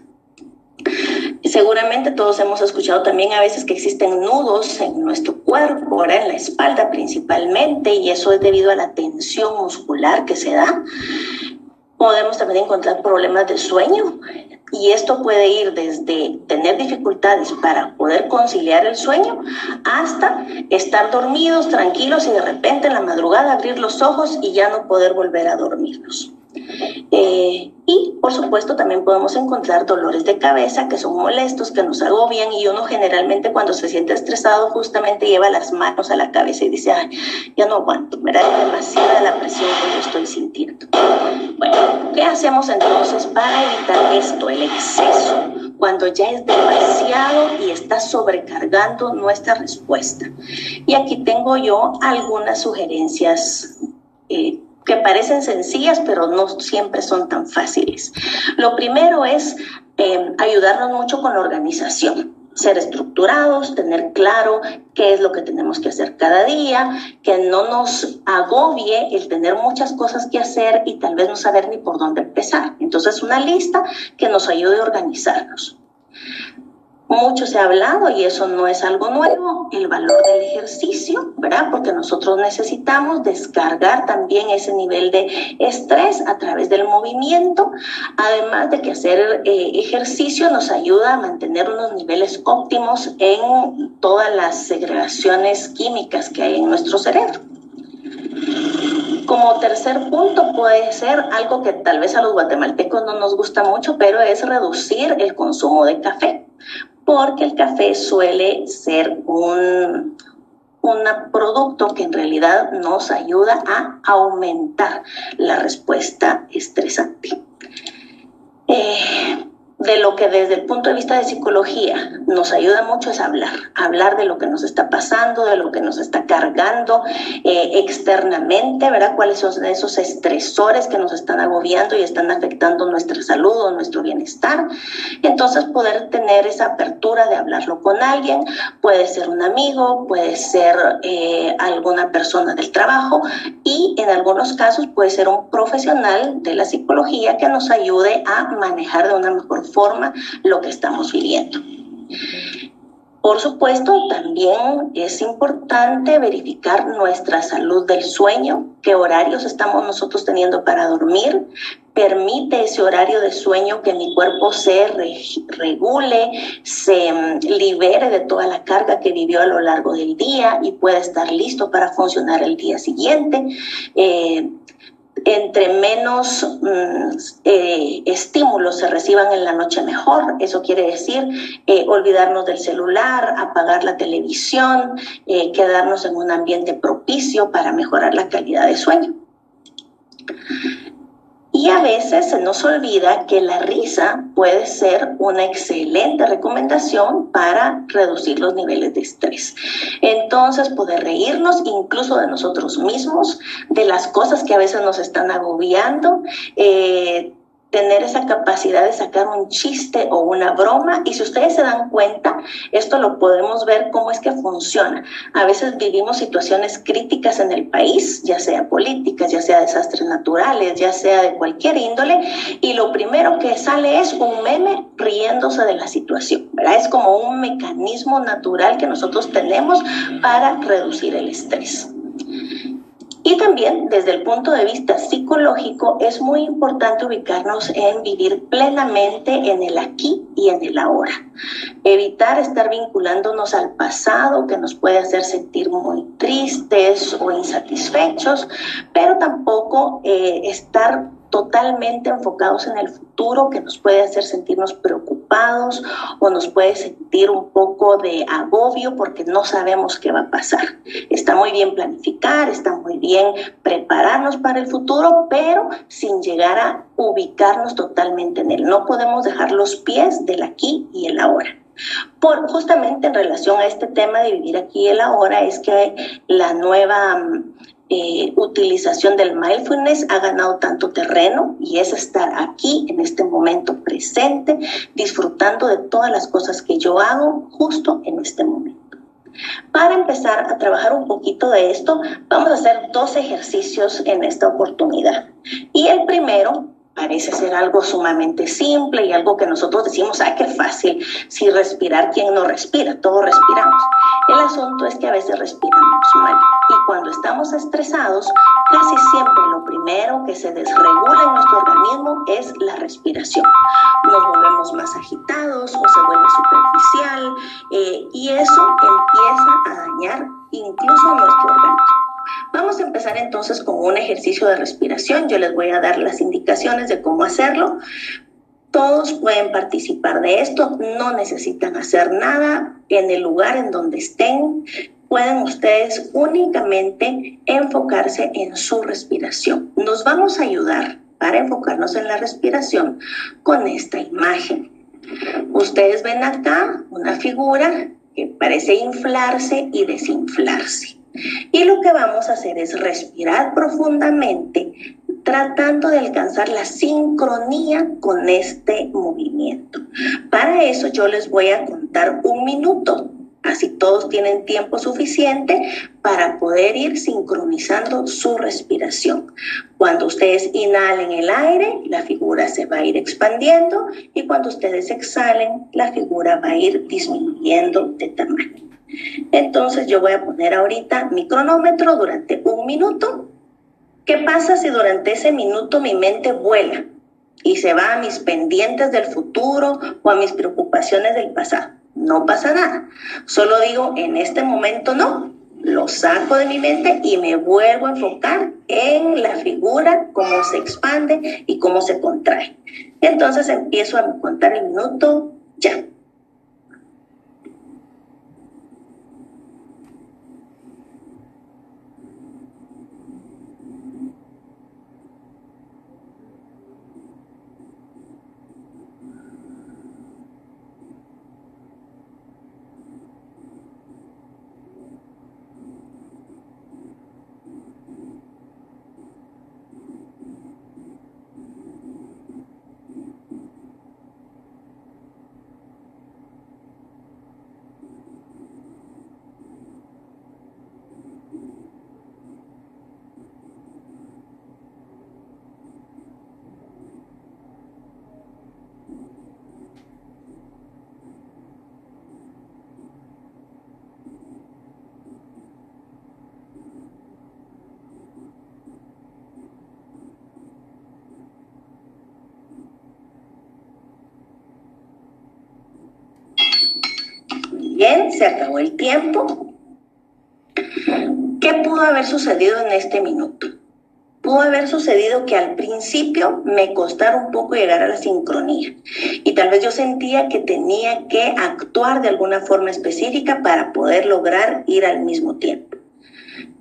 Seguramente 1.43 2.11
todos 2.11 2.39
hemos 2.39 2.61
escuchado 2.61 3.03
también 3.03 3.31
a 3.31 3.39
veces 3.39 3.63
que 3.63 3.73
existen 3.73 4.19
nudos 4.19 4.81
en 4.81 4.99
nuestro 5.01 5.39
cuerpo, 5.43 6.03
en 6.03 6.27
la 6.27 6.33
espalda 6.33 6.89
principalmente, 6.89 7.93
y 7.93 8.09
eso 8.09 8.33
es 8.33 8.41
debido 8.41 8.71
a 8.71 8.75
la 8.75 8.93
tensión 8.93 9.55
muscular 9.57 10.25
que 10.25 10.35
se 10.35 10.51
da. 10.53 10.83
Podemos 12.03 12.37
también 12.37 12.65
encontrar 12.65 13.01
problemas 13.01 13.47
de 13.47 13.57
sueño, 13.57 14.19
y 14.73 14.91
esto 14.91 15.21
puede 15.21 15.47
ir 15.47 15.73
desde 15.73 16.37
tener 16.47 16.75
dificultades 16.75 17.53
para 17.61 17.95
poder 17.95 18.27
conciliar 18.27 18.85
el 18.85 18.97
sueño 18.97 19.41
hasta 19.85 20.45
estar 20.69 21.11
dormidos, 21.11 21.69
tranquilos 21.69 22.27
y 22.27 22.31
de 22.31 22.41
repente 22.41 22.87
en 22.87 22.95
la 22.95 22.99
madrugada 22.99 23.53
abrir 23.53 23.79
los 23.79 24.01
ojos 24.01 24.37
y 24.41 24.51
ya 24.51 24.69
no 24.69 24.85
poder 24.85 25.13
volver 25.13 25.47
a 25.47 25.55
dormirnos. 25.55 26.33
Eh, 26.55 27.71
y 27.85 28.13
por 28.21 28.31
supuesto 28.31 28.75
también 28.75 29.03
podemos 29.03 29.35
encontrar 29.35 29.85
dolores 29.85 30.23
de 30.23 30.37
cabeza 30.37 30.87
que 30.87 30.97
son 30.97 31.15
molestos, 31.15 31.71
que 31.71 31.83
nos 31.83 32.01
agobian 32.01 32.53
y 32.53 32.65
uno 32.67 32.83
generalmente 32.85 33.51
cuando 33.51 33.73
se 33.73 33.89
siente 33.89 34.13
estresado 34.13 34.69
justamente 34.69 35.27
lleva 35.27 35.49
las 35.49 35.73
manos 35.73 36.09
a 36.09 36.15
la 36.15 36.31
cabeza 36.31 36.63
y 36.63 36.69
dice, 36.69 36.93
Ay, 36.93 37.09
ya 37.57 37.65
no 37.65 37.75
aguanto, 37.75 38.17
me 38.19 38.31
da 38.31 38.41
demasiada 38.65 39.21
la 39.21 39.35
presión 39.39 39.69
que 39.69 39.93
yo 39.93 39.99
estoy 39.99 40.25
sintiendo. 40.25 40.87
Bueno, 41.57 41.75
¿qué 42.13 42.23
hacemos 42.23 42.69
entonces 42.69 43.25
para 43.27 43.73
evitar 43.73 44.13
esto, 44.13 44.49
el 44.49 44.63
exceso? 44.63 45.51
Cuando 45.77 46.07
ya 46.07 46.31
es 46.31 46.45
demasiado 46.45 47.49
y 47.59 47.71
está 47.71 47.99
sobrecargando 47.99 49.13
nuestra 49.13 49.55
respuesta. 49.55 50.27
Y 50.85 50.93
aquí 50.93 51.17
tengo 51.23 51.57
yo 51.57 51.93
algunas 52.01 52.61
sugerencias. 52.61 53.79
Eh, 54.29 54.62
que 54.85 54.97
parecen 54.97 55.41
sencillas, 55.41 56.01
pero 56.05 56.27
no 56.27 56.47
siempre 56.59 57.01
son 57.01 57.29
tan 57.29 57.47
fáciles. 57.47 58.11
Lo 58.57 58.75
primero 58.75 59.25
es 59.25 59.55
eh, 59.97 60.33
ayudarnos 60.37 60.91
mucho 60.91 61.21
con 61.21 61.33
la 61.33 61.39
organización 61.39 62.43
ser 62.55 62.77
estructurados, 62.77 63.75
tener 63.75 64.13
claro 64.13 64.61
qué 64.93 65.13
es 65.13 65.19
lo 65.19 65.31
que 65.31 65.41
tenemos 65.41 65.79
que 65.79 65.89
hacer 65.89 66.17
cada 66.17 66.43
día, 66.45 67.17
que 67.23 67.49
no 67.49 67.67
nos 67.67 68.19
agobie 68.25 69.15
el 69.15 69.27
tener 69.27 69.55
muchas 69.55 69.93
cosas 69.93 70.27
que 70.31 70.39
hacer 70.39 70.83
y 70.85 70.99
tal 70.99 71.15
vez 71.15 71.29
no 71.29 71.35
saber 71.35 71.69
ni 71.69 71.77
por 71.77 71.97
dónde 71.97 72.21
empezar. 72.21 72.75
Entonces, 72.79 73.23
una 73.23 73.39
lista 73.39 73.83
que 74.17 74.29
nos 74.29 74.49
ayude 74.49 74.79
a 74.79 74.83
organizarnos. 74.83 75.77
Mucho 77.09 77.45
se 77.45 77.59
ha 77.59 77.65
hablado 77.65 78.09
y 78.09 78.23
eso 78.23 78.47
no 78.47 78.65
es 78.65 78.83
algo 78.83 79.09
nuevo, 79.09 79.67
el 79.73 79.87
valor 79.87 80.23
del 80.23 80.41
ejercicio, 80.41 81.33
¿verdad? 81.37 81.67
Porque 81.69 81.91
nosotros 81.91 82.37
necesitamos 82.37 83.23
descargar 83.23 84.05
también 84.05 84.49
ese 84.49 84.73
nivel 84.73 85.11
de 85.11 85.55
estrés 85.59 86.23
a 86.25 86.37
través 86.37 86.69
del 86.69 86.85
movimiento, 86.85 87.71
además 88.17 88.71
de 88.71 88.81
que 88.81 88.91
hacer 88.91 89.41
eh, 89.43 89.71
ejercicio 89.75 90.49
nos 90.49 90.71
ayuda 90.71 91.13
a 91.13 91.17
mantener 91.17 91.69
unos 91.69 91.93
niveles 91.93 92.41
óptimos 92.45 93.11
en 93.19 93.97
todas 93.99 94.33
las 94.33 94.63
segregaciones 94.63 95.69
químicas 95.69 96.29
que 96.29 96.41
hay 96.43 96.55
en 96.55 96.69
nuestro 96.69 96.97
cerebro. 96.97 97.41
Como 99.25 99.59
tercer 99.59 100.09
punto 100.09 100.53
puede 100.55 100.91
ser 100.93 101.19
algo 101.33 101.63
que 101.63 101.73
tal 101.73 101.99
vez 101.99 102.15
a 102.15 102.21
los 102.21 102.33
guatemaltecos 102.33 103.03
no 103.05 103.19
nos 103.19 103.35
gusta 103.35 103.63
mucho, 103.63 103.97
pero 103.97 104.21
es 104.21 104.45
reducir 104.47 105.15
el 105.19 105.35
consumo 105.35 105.85
de 105.85 106.01
café 106.01 106.45
porque 107.05 107.43
el 107.43 107.55
café 107.55 107.95
suele 107.95 108.67
ser 108.67 109.21
un, 109.25 110.17
producto 111.31 111.87
que 111.93 112.03
en 112.03 112.13
realidad 112.13 112.71
nos 112.73 113.09
ayuda 113.09 113.63
a 113.65 113.99
aumentar 114.03 115.03
la 115.37 115.59
respuesta 115.59 116.45
estresante. 116.51 117.41
Eh, 118.67 119.45
de 119.83 119.97
lo 119.97 120.15
que 120.15 120.29
desde 120.29 120.55
el 120.55 120.65
punto 120.65 120.89
de 120.89 120.95
vista 120.95 121.17
de 121.17 121.25
psicología 121.25 122.19
nos 122.25 122.51
ayuda 122.51 122.83
mucho 122.83 123.11
es 123.11 123.19
hablar, 123.19 123.53
hablar 123.75 124.17
de 124.17 124.25
lo 124.25 124.37
que 124.37 124.47
nos 124.47 124.63
está 124.63 124.89
pasando, 124.89 125.45
de 125.45 125.57
lo 125.57 125.71
que 125.71 125.81
nos 125.81 125.97
está 125.97 126.25
cargando 126.25 127.03
eh, 127.43 127.71
externamente, 127.75 128.89
¿verdad? 128.89 129.15
Cuáles 129.15 129.39
son 129.39 129.63
esos 129.65 129.97
estresores 129.97 130.87
que 130.87 130.97
nos 130.97 131.13
están 131.13 131.39
agobiando 131.39 131.97
y 131.97 132.01
están 132.01 132.31
afectando 132.31 132.89
nuestra 132.89 133.21
salud 133.21 133.55
o 133.55 133.71
nuestro 133.71 134.01
bienestar. 134.01 134.67
Entonces 135.21 135.65
poder 135.65 136.09
tener 136.09 136.47
esa 136.47 136.65
apertura 136.65 137.27
de 137.27 137.35
hablarlo 137.35 137.81
con 137.81 138.01
alguien, 138.01 138.45
puede 138.81 139.05
ser 139.07 139.29
un 139.29 139.41
amigo, 139.41 140.07
puede 140.07 140.35
ser 140.35 140.75
eh, 141.03 141.55
alguna 141.59 142.11
persona 142.11 142.55
del 142.55 142.71
trabajo 142.71 143.21
y 143.63 143.95
en 143.97 144.09
algunos 144.09 144.53
casos 144.53 144.87
puede 144.95 145.09
ser 145.09 145.27
un 145.27 145.49
profesional 145.49 146.41
de 146.41 146.55
la 146.55 146.65
psicología 146.65 147.37
que 147.37 147.49
nos 147.49 147.69
ayude 147.69 148.23
a 148.25 148.45
manejar 148.55 149.07
de 149.07 149.15
una 149.15 149.31
mejor 149.31 149.65
forma 149.65 149.72
lo 150.43 150.61
que 150.61 150.69
estamos 150.69 151.11
viviendo. 151.11 151.59
Por 153.23 153.39
supuesto, 153.39 154.09
también 154.09 154.91
es 154.95 155.21
importante 155.21 156.19
verificar 156.19 156.89
nuestra 156.89 157.41
salud 157.41 157.87
del 157.87 158.03
sueño, 158.03 158.75
qué 158.81 158.95
horarios 158.95 159.45
estamos 159.45 159.81
nosotros 159.85 160.25
teniendo 160.25 160.65
para 160.65 160.87
dormir. 160.87 161.47
Permite 161.93 162.65
ese 162.65 162.81
horario 162.81 163.21
de 163.21 163.31
sueño 163.31 163.81
que 163.81 163.93
mi 163.93 164.13
cuerpo 164.13 164.51
se 164.51 164.87
regule, 165.47 166.31
se 166.63 167.13
mm, 167.13 167.39
libere 167.43 168.09
de 168.09 168.19
toda 168.19 168.45
la 168.45 168.65
carga 168.65 168.99
que 168.99 169.13
vivió 169.13 169.39
a 169.39 169.47
lo 169.47 169.61
largo 169.61 169.93
del 169.93 170.17
día 170.17 170.59
y 170.61 170.73
pueda 170.73 170.97
estar 170.97 171.31
listo 171.31 171.71
para 171.71 171.93
funcionar 171.93 172.43
el 172.43 172.57
día 172.57 172.77
siguiente. 172.77 173.41
Eh, 173.95 174.49
entre 175.25 175.79
menos 175.79 176.45
mm, 176.61 177.17
eh, 177.45 178.03
estímulos 178.05 178.79
se 178.79 178.87
reciban 178.89 179.31
en 179.33 179.45
la 179.45 179.53
noche 179.53 179.81
mejor. 179.81 180.35
Eso 180.39 180.61
quiere 180.61 180.83
decir 180.83 181.23
eh, 181.67 181.85
olvidarnos 181.87 182.45
del 182.45 182.57
celular, 182.57 183.35
apagar 183.37 183.83
la 183.83 183.97
televisión, 183.97 184.99
eh, 185.27 185.51
quedarnos 185.51 186.05
en 186.05 186.15
un 186.15 186.31
ambiente 186.31 186.73
propicio 186.73 187.51
para 187.51 187.71
mejorar 187.73 188.13
la 188.13 188.29
calidad 188.29 188.67
de 188.67 188.77
sueño. 188.77 189.13
Y 191.55 191.69
a 191.69 191.83
veces 191.83 192.31
se 192.31 192.41
nos 192.41 192.63
olvida 192.65 193.27
que 193.27 193.39
la 193.39 193.59
risa 193.59 194.25
puede 194.33 194.65
ser 194.65 195.15
una 195.19 195.45
excelente 195.45 196.25
recomendación 196.25 197.31
para 197.31 197.85
reducir 197.89 198.39
los 198.39 198.55
niveles 198.55 198.95
de 198.95 199.01
estrés. 199.01 199.55
Entonces, 200.01 200.69
poder 200.69 201.03
reírnos 201.03 201.61
incluso 201.63 202.17
de 202.17 202.25
nosotros 202.25 202.79
mismos, 202.79 203.39
de 203.69 203.85
las 203.85 204.07
cosas 204.07 204.43
que 204.43 204.55
a 204.55 204.57
veces 204.57 204.81
nos 204.81 204.97
están 204.97 205.29
agobiando, 205.29 206.23
eh, 206.55 207.31
tener 207.73 208.03
esa 208.03 208.27
capacidad 208.27 208.85
de 208.85 208.93
sacar 208.93 209.27
un 209.27 209.49
chiste 209.49 210.07
o 210.11 210.19
una 210.19 210.51
broma. 210.51 211.01
Y 211.05 211.13
si 211.15 211.23
ustedes 211.23 211.55
se 211.55 211.63
dan 211.63 211.89
cuenta, 211.89 212.37
esto 212.71 212.99
lo 212.99 213.17
podemos 213.17 213.65
ver 213.65 213.89
cómo 213.91 214.11
es 214.11 214.19
que 214.19 214.31
funciona. 214.31 215.03
A 215.33 215.45
veces 215.45 215.75
vivimos 215.77 216.17
situaciones 216.17 216.79
críticas 216.85 217.39
en 217.39 217.51
el 217.51 217.67
país, 217.67 218.21
ya 218.23 218.37
sea 218.37 218.69
políticas, 218.69 219.31
ya 219.31 219.41
sea 219.41 219.61
desastres 219.61 220.07
naturales, 220.07 220.75
ya 220.75 220.93
sea 220.93 221.23
de 221.23 221.33
cualquier 221.33 221.75
índole, 221.77 222.21
y 222.61 222.73
lo 222.73 222.91
primero 222.91 223.39
que 223.39 223.57
sale 223.57 223.99
es 223.99 224.13
un 224.13 224.43
meme 224.43 224.85
riéndose 224.97 225.65
de 225.65 225.73
la 225.73 225.87
situación. 225.87 226.49
¿verdad? 226.53 226.75
Es 226.75 226.87
como 226.89 227.17
un 227.17 227.41
mecanismo 227.41 228.19
natural 228.19 228.77
que 228.77 228.85
nosotros 228.85 229.31
tenemos 229.31 229.81
para 230.21 230.57
reducir 230.57 231.15
el 231.15 231.27
estrés. 231.27 231.89
Y 233.25 233.37
también 233.37 233.87
desde 233.87 234.11
el 234.11 234.23
punto 234.23 234.51
de 234.51 234.65
vista 234.65 234.97
psicológico 234.97 235.97
es 236.01 236.19
muy 236.19 236.41
importante 236.41 237.05
ubicarnos 237.05 237.69
en 237.73 238.03
vivir 238.03 238.43
plenamente 238.49 239.31
en 239.31 239.63
el 239.63 239.77
aquí 239.77 240.27
y 240.35 240.49
en 240.49 240.61
el 240.61 240.77
ahora. 240.77 241.13
Evitar 241.85 242.37
estar 242.37 242.69
vinculándonos 242.69 243.53
al 243.53 243.71
pasado 243.71 244.45
que 244.45 244.57
nos 244.57 244.75
puede 244.75 244.97
hacer 244.97 245.23
sentir 245.23 245.69
muy 245.69 246.03
tristes 246.17 247.15
o 247.17 247.31
insatisfechos, 247.31 248.47
pero 248.93 249.17
tampoco 249.17 250.01
eh, 250.03 250.41
estar 250.43 251.09
totalmente 251.33 252.11
enfocados 252.11 252.67
en 252.67 252.77
el 252.77 252.89
futuro 252.89 253.49
que 253.49 253.59
nos 253.59 253.79
puede 253.79 254.03
hacer 254.03 254.21
sentirnos 254.21 254.71
preocupados 254.71 255.81
o 256.19 256.29
nos 256.29 256.47
puede 256.47 256.75
sentir 256.75 257.31
un 257.31 257.49
poco 257.49 257.97
de 257.97 258.23
agobio 258.29 258.95
porque 258.95 259.23
no 259.25 259.43
sabemos 259.43 259.97
qué 259.97 260.11
va 260.11 260.19
a 260.19 260.29
pasar. 260.29 260.63
Está 261.09 261.35
muy 261.35 261.51
bien 261.51 261.73
planificar, 261.73 262.49
está 262.49 262.75
muy 262.75 262.99
bien 262.99 263.33
prepararnos 263.63 264.37
para 264.37 264.59
el 264.59 264.67
futuro, 264.67 265.25
pero 265.27 265.71
sin 265.87 266.21
llegar 266.21 266.59
a 266.59 266.85
ubicarnos 266.97 267.73
totalmente 267.73 268.41
en 268.41 268.51
él. 268.51 268.65
No 268.65 268.85
podemos 268.85 269.23
dejar 269.23 269.51
los 269.51 269.77
pies 269.77 270.23
del 270.27 270.43
aquí 270.43 270.87
y 270.93 271.07
el 271.07 271.19
ahora. 271.19 271.49
Por, 272.19 272.47
justamente 272.47 273.07
en 273.07 273.15
relación 273.15 273.59
a 273.59 273.65
este 273.65 273.87
tema 273.87 274.19
de 274.19 274.33
vivir 274.33 274.55
aquí 274.55 274.81
y 274.81 274.89
el 274.89 275.01
ahora 275.01 275.41
es 275.41 275.57
que 275.57 275.95
la 276.27 276.53
nueva 276.53 277.19
eh, 277.89 278.33
utilización 278.37 279.17
del 279.17 279.35
mindfulness 279.35 280.05
ha 280.09 280.19
ganado 280.19 280.55
tanto 280.55 280.91
terreno 280.91 281.57
y 281.59 281.79
es 281.79 281.91
estar 281.91 282.31
aquí 282.35 282.85
en 282.89 283.01
este 283.01 283.23
momento 283.23 283.75
presente, 283.83 284.57
disfrutando 284.95 285.67
de 285.67 285.77
todas 285.77 286.09
las 286.09 286.27
cosas 286.27 286.61
que 286.61 286.77
yo 286.77 286.99
hago 286.99 287.49
justo 287.51 288.01
en 288.05 288.19
este 288.19 288.45
momento. 288.45 288.97
Para 289.71 289.95
empezar 289.95 290.51
a 290.51 290.57
trabajar 290.57 290.93
un 290.93 291.07
poquito 291.07 291.49
de 291.49 291.71
esto, 291.71 292.01
vamos 292.29 292.51
a 292.51 292.53
hacer 292.53 292.89
dos 292.93 293.15
ejercicios 293.15 294.01
en 294.05 294.23
esta 294.23 294.47
oportunidad. 294.47 295.25
Y 295.73 295.87
el 295.87 296.05
primero 296.05 296.67
parece 296.95 297.31
ser 297.31 297.53
algo 297.53 297.81
sumamente 297.81 298.47
simple 298.47 299.05
y 299.05 299.11
algo 299.11 299.35
que 299.35 299.47
nosotros 299.47 299.85
decimos, 299.85 300.21
ah, 300.21 300.35
qué 300.35 300.45
fácil, 300.45 301.03
si 301.27 301.49
respirar, 301.49 302.11
¿quién 302.11 302.33
no 302.33 302.45
respira? 302.45 303.01
Todos 303.01 303.25
respiramos. 303.25 303.83
El 304.29 304.39
asunto 304.39 304.85
es 304.85 304.95
que 304.95 305.07
a 305.07 305.11
veces 305.11 305.37
respiramos 305.37 305.99
mal 306.15 306.35
cuando 306.85 307.09
estamos 307.09 307.53
estresados, 307.53 308.27
casi 308.71 308.95
siempre 309.11 309.43
lo 309.51 309.63
primero 309.63 310.23
que 310.25 310.35
se 310.35 310.51
desregula 310.51 311.23
en 311.23 311.33
nuestro 311.33 311.57
organismo 311.59 312.23
es 312.27 312.53
la 312.59 312.75
respiración. 312.77 313.45
Nos 314.11 314.23
volvemos 314.27 314.73
más 314.73 314.95
agitados 314.95 315.75
o 315.75 315.87
se 315.87 316.01
vuelve 316.01 316.27
superficial 316.35 317.35
eh, 317.71 318.07
y 318.13 318.29
eso 318.29 318.67
empieza 318.67 319.53
a 319.71 319.87
dañar 319.87 320.27
incluso 320.51 321.15
nuestro 321.15 321.45
organismo. 321.45 322.03
Vamos 322.53 322.79
a 322.79 322.83
empezar 322.83 323.17
entonces 323.17 323.63
con 323.63 323.75
un 323.79 323.97
ejercicio 323.97 324.47
de 324.47 324.55
respiración. 324.55 325.27
Yo 325.27 325.37
les 325.37 325.53
voy 325.53 325.71
a 325.71 325.81
dar 325.81 325.97
las 325.97 326.21
indicaciones 326.21 326.87
de 326.87 327.01
cómo 327.01 327.23
hacerlo. 327.23 327.79
Todos 328.71 329.13
pueden 329.13 329.51
participar 329.51 330.21
de 330.21 330.41
esto, 330.41 330.77
no 330.79 331.13
necesitan 331.13 331.77
hacer 331.77 332.11
nada 332.11 332.75
en 332.89 333.11
el 333.11 333.21
lugar 333.21 333.55
en 333.57 333.69
donde 333.69 333.99
estén. 333.99 334.65
Pueden 335.13 335.43
ustedes 335.43 336.09
únicamente 336.13 337.37
enfocarse 337.45 338.31
en 338.33 338.57
su 338.57 338.81
respiración. 338.81 339.71
Nos 339.75 340.03
vamos 340.03 340.39
a 340.39 340.43
ayudar 340.43 340.97
para 341.19 341.37
enfocarnos 341.37 341.95
en 341.95 342.07
la 342.07 342.17
respiración 342.17 342.97
con 343.43 343.67
esta 343.67 343.99
imagen. 343.99 344.71
Ustedes 345.51 346.01
ven 346.01 346.23
acá 346.23 346.83
una 346.89 347.13
figura 347.19 347.91
que 348.15 348.25
parece 348.25 348.73
inflarse 348.73 349.69
y 349.71 349.85
desinflarse. 349.85 350.97
Y 351.51 351.63
lo 351.63 351.79
que 351.81 351.93
vamos 351.93 352.27
a 352.27 352.33
hacer 352.33 352.57
es 352.57 352.79
respirar 352.79 353.53
profundamente, 353.53 354.97
tratando 355.23 355.89
de 355.89 355.99
alcanzar 355.99 356.49
la 356.49 356.65
sincronía 356.65 357.87
con 357.99 358.29
este 358.29 358.85
movimiento. 358.91 359.79
Para 360.31 360.63
eso 360.63 360.87
yo 360.87 361.07
les 361.07 361.29
voy 361.29 361.49
a 361.49 361.65
contar 361.65 362.21
un 362.23 362.45
minuto. 362.45 363.12
Así 363.43 363.67
todos 363.67 364.07
tienen 364.07 364.45
tiempo 364.45 364.79
suficiente 364.79 365.69
para 366.01 366.39
poder 366.39 366.77
ir 366.77 366.97
sincronizando 366.97 368.07
su 368.07 368.37
respiración. 368.37 369.33
Cuando 369.77 370.05
ustedes 370.05 370.49
inhalen 370.53 371.11
el 371.11 371.29
aire, 371.29 371.79
la 371.87 372.03
figura 372.03 372.47
se 372.47 372.65
va 372.65 372.77
a 372.77 372.85
ir 372.85 372.95
expandiendo 372.95 373.87
y 374.13 374.25
cuando 374.27 374.47
ustedes 374.47 374.89
exhalen, 374.89 375.67
la 375.73 375.91
figura 375.91 376.39
va 376.39 376.49
a 376.49 376.57
ir 376.57 376.87
disminuyendo 376.87 377.89
de 377.97 378.07
tamaño. 378.09 378.69
Entonces 379.33 379.87
yo 379.87 379.99
voy 379.99 380.13
a 380.13 380.23
poner 380.23 380.53
ahorita 380.53 381.09
mi 381.11 381.27
cronómetro 381.27 381.97
durante 381.97 382.41
un 382.45 382.65
minuto. 382.65 383.29
¿Qué 384.05 384.19
pasa 384.19 384.55
si 384.55 384.69
durante 384.69 385.13
ese 385.13 385.33
minuto 385.33 385.81
mi 385.81 385.95
mente 385.95 386.31
vuela 386.31 386.85
y 387.43 387.57
se 387.57 387.73
va 387.73 387.93
a 387.93 387.99
mis 387.99 388.19
pendientes 388.19 388.91
del 388.91 389.05
futuro 389.05 389.79
o 390.01 390.09
a 390.09 390.15
mis 390.15 390.31
preocupaciones 390.31 391.15
del 391.15 391.31
pasado? 391.31 391.82
No 391.95 392.25
pasa 392.25 392.53
nada. 392.53 392.89
Solo 393.25 393.59
digo, 393.61 393.93
en 393.97 394.17
este 394.17 394.43
momento 394.43 394.95
no. 394.95 395.33
Lo 395.61 395.87
saco 395.87 396.35
de 396.35 396.45
mi 396.45 396.59
mente 396.59 396.99
y 397.03 397.17
me 397.17 397.37
vuelvo 397.37 397.87
a 397.87 397.91
enfocar 397.91 398.51
en 398.67 399.21
la 399.21 399.35
figura, 399.37 400.09
cómo 400.11 400.43
se 400.43 400.57
expande 400.57 401.45
y 401.47 401.57
cómo 401.57 401.81
se 401.81 402.01
contrae. 402.01 402.57
Entonces 402.99 403.47
empiezo 403.47 403.97
a 403.97 404.19
contar 404.19 404.53
el 404.57 404.65
minuto 404.65 405.31
ya. 405.57 405.85
Bien, 467.83 468.13
se 468.13 468.25
acabó 468.25 468.59
el 468.59 468.77
tiempo. 468.77 469.53
¿Qué 470.55 471.53
pudo 471.65 471.81
haber 471.81 472.05
sucedido 472.05 472.65
en 472.65 472.71
este 472.71 473.01
minuto? 473.01 473.47
Pudo 474.21 474.39
haber 474.39 474.69
sucedido 474.69 475.25
que 475.25 475.35
al 475.35 475.55
principio 475.55 476.43
me 476.45 476.73
costara 476.73 477.17
un 477.17 477.33
poco 477.33 477.55
llegar 477.55 477.83
a 477.83 477.89
la 477.89 477.97
sincronía 477.97 478.73
y 479.25 479.33
tal 479.33 479.49
vez 479.49 479.61
yo 479.61 479.69
sentía 479.69 480.29
que 480.29 480.39
tenía 480.39 481.09
que 481.09 481.35
actuar 481.37 482.01
de 482.01 482.07
alguna 482.07 482.39
forma 482.39 482.71
específica 482.71 483.41
para 483.43 483.73
poder 483.73 484.05
lograr 484.05 484.63
ir 484.65 484.85
al 484.85 485.01
mismo 485.01 485.35
tiempo. 485.35 485.75